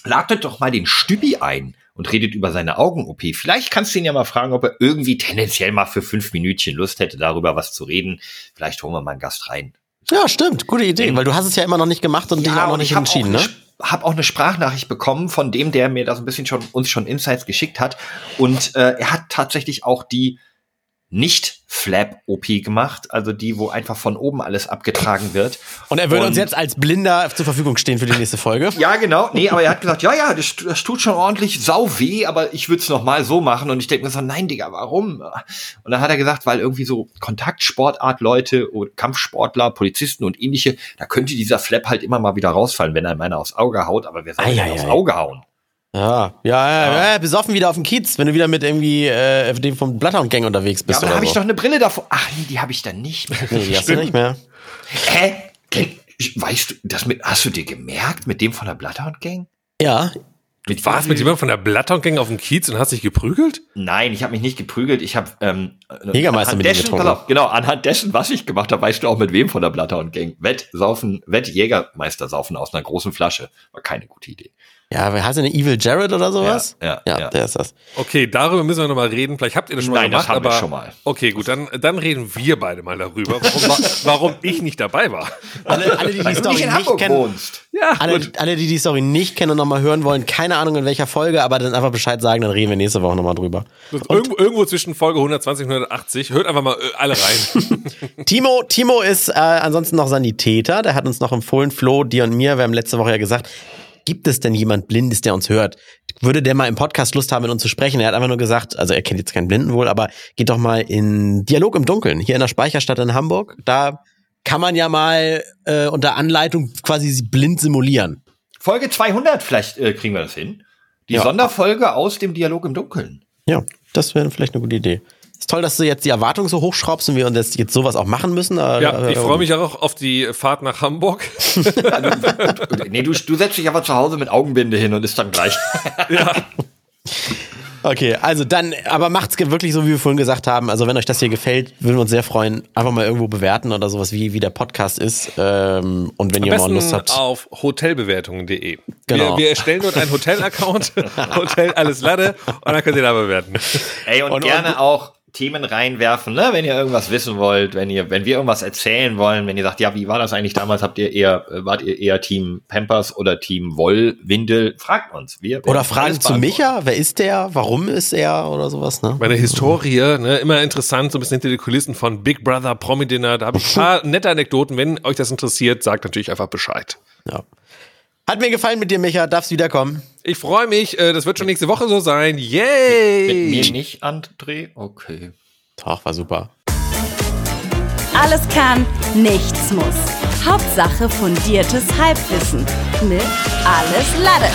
[0.04, 3.22] ladet doch mal den Stübi ein und redet über seine Augen-OP.
[3.34, 6.74] Vielleicht kannst du ihn ja mal fragen, ob er irgendwie tendenziell mal für fünf Minütchen
[6.74, 8.20] Lust hätte, darüber was zu reden.
[8.54, 9.74] Vielleicht holen wir mal einen Gast rein.
[10.10, 10.66] Ja, stimmt.
[10.66, 12.76] Gute Idee, weil du hast es ja immer noch nicht gemacht und dich auch noch
[12.76, 13.48] nicht ich habe entschieden, auch, ne?
[13.80, 16.88] hab auch eine Sprachnachricht bekommen von dem, der mir da so ein bisschen schon uns
[16.88, 17.96] schon Insights geschickt hat.
[18.38, 20.38] Und äh, er hat tatsächlich auch die
[21.14, 25.58] nicht Flap-OP gemacht, also die, wo einfach von oben alles abgetragen wird.
[25.88, 28.70] Und er würde uns Und- jetzt als Blinder zur Verfügung stehen für die nächste Folge.
[28.78, 29.28] Ja, genau.
[29.34, 32.54] Nee, aber er hat gesagt, ja, ja, das, das tut schon ordentlich sau weh, aber
[32.54, 33.70] ich würde es noch mal so machen.
[33.70, 35.20] Und ich denke mir so, nein, Digga, warum?
[35.84, 41.06] Und dann hat er gesagt, weil irgendwie so Kontaktsportart-Leute oder Kampfsportler, Polizisten und ähnliche, da
[41.06, 44.06] könnte dieser Flap halt immer mal wieder rausfallen, wenn er einer aufs Auge haut.
[44.06, 44.72] Aber wer soll Eieiei.
[44.72, 45.42] aufs Auge hauen?
[45.94, 49.52] Ja, ja, ja, ja, besoffen wieder auf dem Kiez, wenn du wieder mit irgendwie äh,
[49.52, 51.34] dem vom Bloodhound Gang unterwegs Ja, bist aber da habe ich so.
[51.34, 52.06] doch eine Brille davor.
[52.08, 53.38] Ach nee, die habe ich dann nicht mehr.
[53.50, 54.36] Nee, die hast du nicht mehr.
[55.08, 55.34] Hä?
[56.36, 59.46] Weißt du, das mit, hast du dir gemerkt mit dem von der Bloodhound Gang?
[59.80, 60.12] Ja,
[60.68, 63.62] Mit Warst mit jemandem von der Bloodhound-Gang auf dem Kiez und hast dich geprügelt?
[63.74, 65.02] Nein, ich habe mich nicht geprügelt.
[65.02, 65.72] Ich habe ähm,
[66.12, 67.08] Jägermeister mit ihm dessen, getrunken.
[67.08, 69.70] auf, genau anhand dessen, was ich gemacht habe, weißt du auch mit wem von der
[69.70, 70.36] Bloodhound Gang.
[70.38, 73.50] Wett saufen, Wett Jägermeister saufen aus einer großen Flasche.
[73.72, 74.52] War keine gute Idee.
[74.92, 76.76] Ja, wer heißt denn Evil Jared oder sowas?
[76.82, 77.30] Ja, ja, ja, ja.
[77.30, 77.74] der ist das.
[77.96, 79.38] Okay, darüber müssen wir nochmal reden.
[79.38, 80.92] Vielleicht habt ihr das schon mal Nein, gemacht, das haben wir aber schon mal.
[81.04, 85.10] okay, gut, dann, dann reden wir beide mal darüber, warum, wa- warum ich nicht dabei
[85.10, 85.28] war.
[85.64, 87.62] Alle, alle die die Weil du Story nicht nicht kennen, wohnst.
[87.72, 88.38] Ja, alle, gut.
[88.38, 91.42] alle, die die Story nicht kennen und nochmal hören wollen, keine Ahnung in welcher Folge,
[91.42, 93.64] aber dann einfach Bescheid sagen, dann reden wir nächste Woche nochmal drüber.
[93.90, 96.30] Irgendwo, irgendwo zwischen Folge 120 und 180.
[96.30, 97.84] Hört einfach mal äh, alle rein.
[98.26, 102.34] Timo, Timo ist äh, ansonsten noch Sanitäter, der hat uns noch empfohlen, Flo, dir und
[102.34, 103.48] mir, wir haben letzte Woche ja gesagt,
[104.04, 105.76] gibt es denn jemand Blindes, der uns hört?
[106.20, 108.00] Würde der mal im Podcast Lust haben, mit uns zu sprechen?
[108.00, 110.58] Er hat einfach nur gesagt, also er kennt jetzt keinen Blinden wohl, aber geht doch
[110.58, 113.56] mal in Dialog im Dunkeln, hier in der Speicherstadt in Hamburg.
[113.64, 114.00] Da
[114.44, 118.22] kann man ja mal äh, unter Anleitung quasi blind simulieren.
[118.60, 120.62] Folge 200, vielleicht äh, kriegen wir das hin.
[121.08, 121.22] Die Ja.
[121.22, 123.24] Sonderfolge aus dem Dialog im Dunkeln.
[123.46, 125.00] Ja, das wäre vielleicht eine gute Idee.
[125.42, 127.96] Ist toll, dass du jetzt die Erwartung so hochschraubst und wir uns jetzt, jetzt sowas
[127.96, 128.58] auch machen müssen.
[128.58, 131.24] äh, Ja, ich freue mich auch auf die Fahrt nach Hamburg.
[132.90, 135.56] nee, du, du setzt dich aber zu Hause mit Augenbinde hin und ist dann gleich.
[137.84, 140.70] Okay, also dann, aber macht's wirklich so, wie wir vorhin gesagt haben.
[140.70, 142.62] Also wenn euch das hier gefällt, würden wir uns sehr freuen.
[142.76, 145.32] Einfach mal irgendwo bewerten oder sowas, wie, wie der Podcast ist.
[145.36, 147.10] Ähm, und wenn Am ihr mal Lust habt.
[147.10, 148.78] auf hotelbewertungen.de.
[149.08, 149.30] Genau.
[149.36, 150.92] Wir, wir erstellen dort einen Hotel-Account,
[151.34, 153.54] Hotel alles Lade, und dann könnt ihr da bewerten.
[154.06, 156.50] Ey, und, Und- gerne und- auch Themen reinwerfen, ne?
[156.52, 159.80] wenn ihr irgendwas wissen wollt, wenn ihr, wenn wir irgendwas erzählen wollen, wenn ihr sagt,
[159.80, 160.82] ja, wie war das eigentlich damals?
[160.82, 164.74] Habt ihr eher, äh, wart ihr eher Team Pampers oder Team Wollwindel?
[164.78, 165.40] Fragt uns.
[165.40, 166.34] Wir Oder Fragen zu.
[166.34, 167.48] Micha, wer ist der?
[167.52, 168.50] Warum ist er?
[168.50, 169.16] Oder sowas, ne?
[169.18, 173.06] Meine Historie, ne, immer interessant, so ein bisschen hinter die Kulissen von Big Brother, Promi
[173.06, 173.38] Dinner.
[173.38, 174.76] Da habe ich ein paar nette Anekdoten.
[174.76, 176.98] Wenn euch das interessiert, sagt natürlich einfach Bescheid.
[177.26, 177.42] Ja.
[178.28, 179.26] Hat mir gefallen mit dir, Micha.
[179.26, 180.02] Darfst wiederkommen.
[180.24, 182.38] Ich freue mich, äh, das wird schon nächste Woche so sein.
[182.38, 183.26] Yay!
[183.26, 184.70] Mit mir nicht, André?
[184.76, 185.32] Okay.
[185.84, 186.50] Ach, war super.
[188.14, 189.96] Alles kann, nichts muss.
[190.44, 192.60] Hauptsache fundiertes Halbwissen
[193.08, 193.22] mit
[193.64, 194.48] Alles Lade.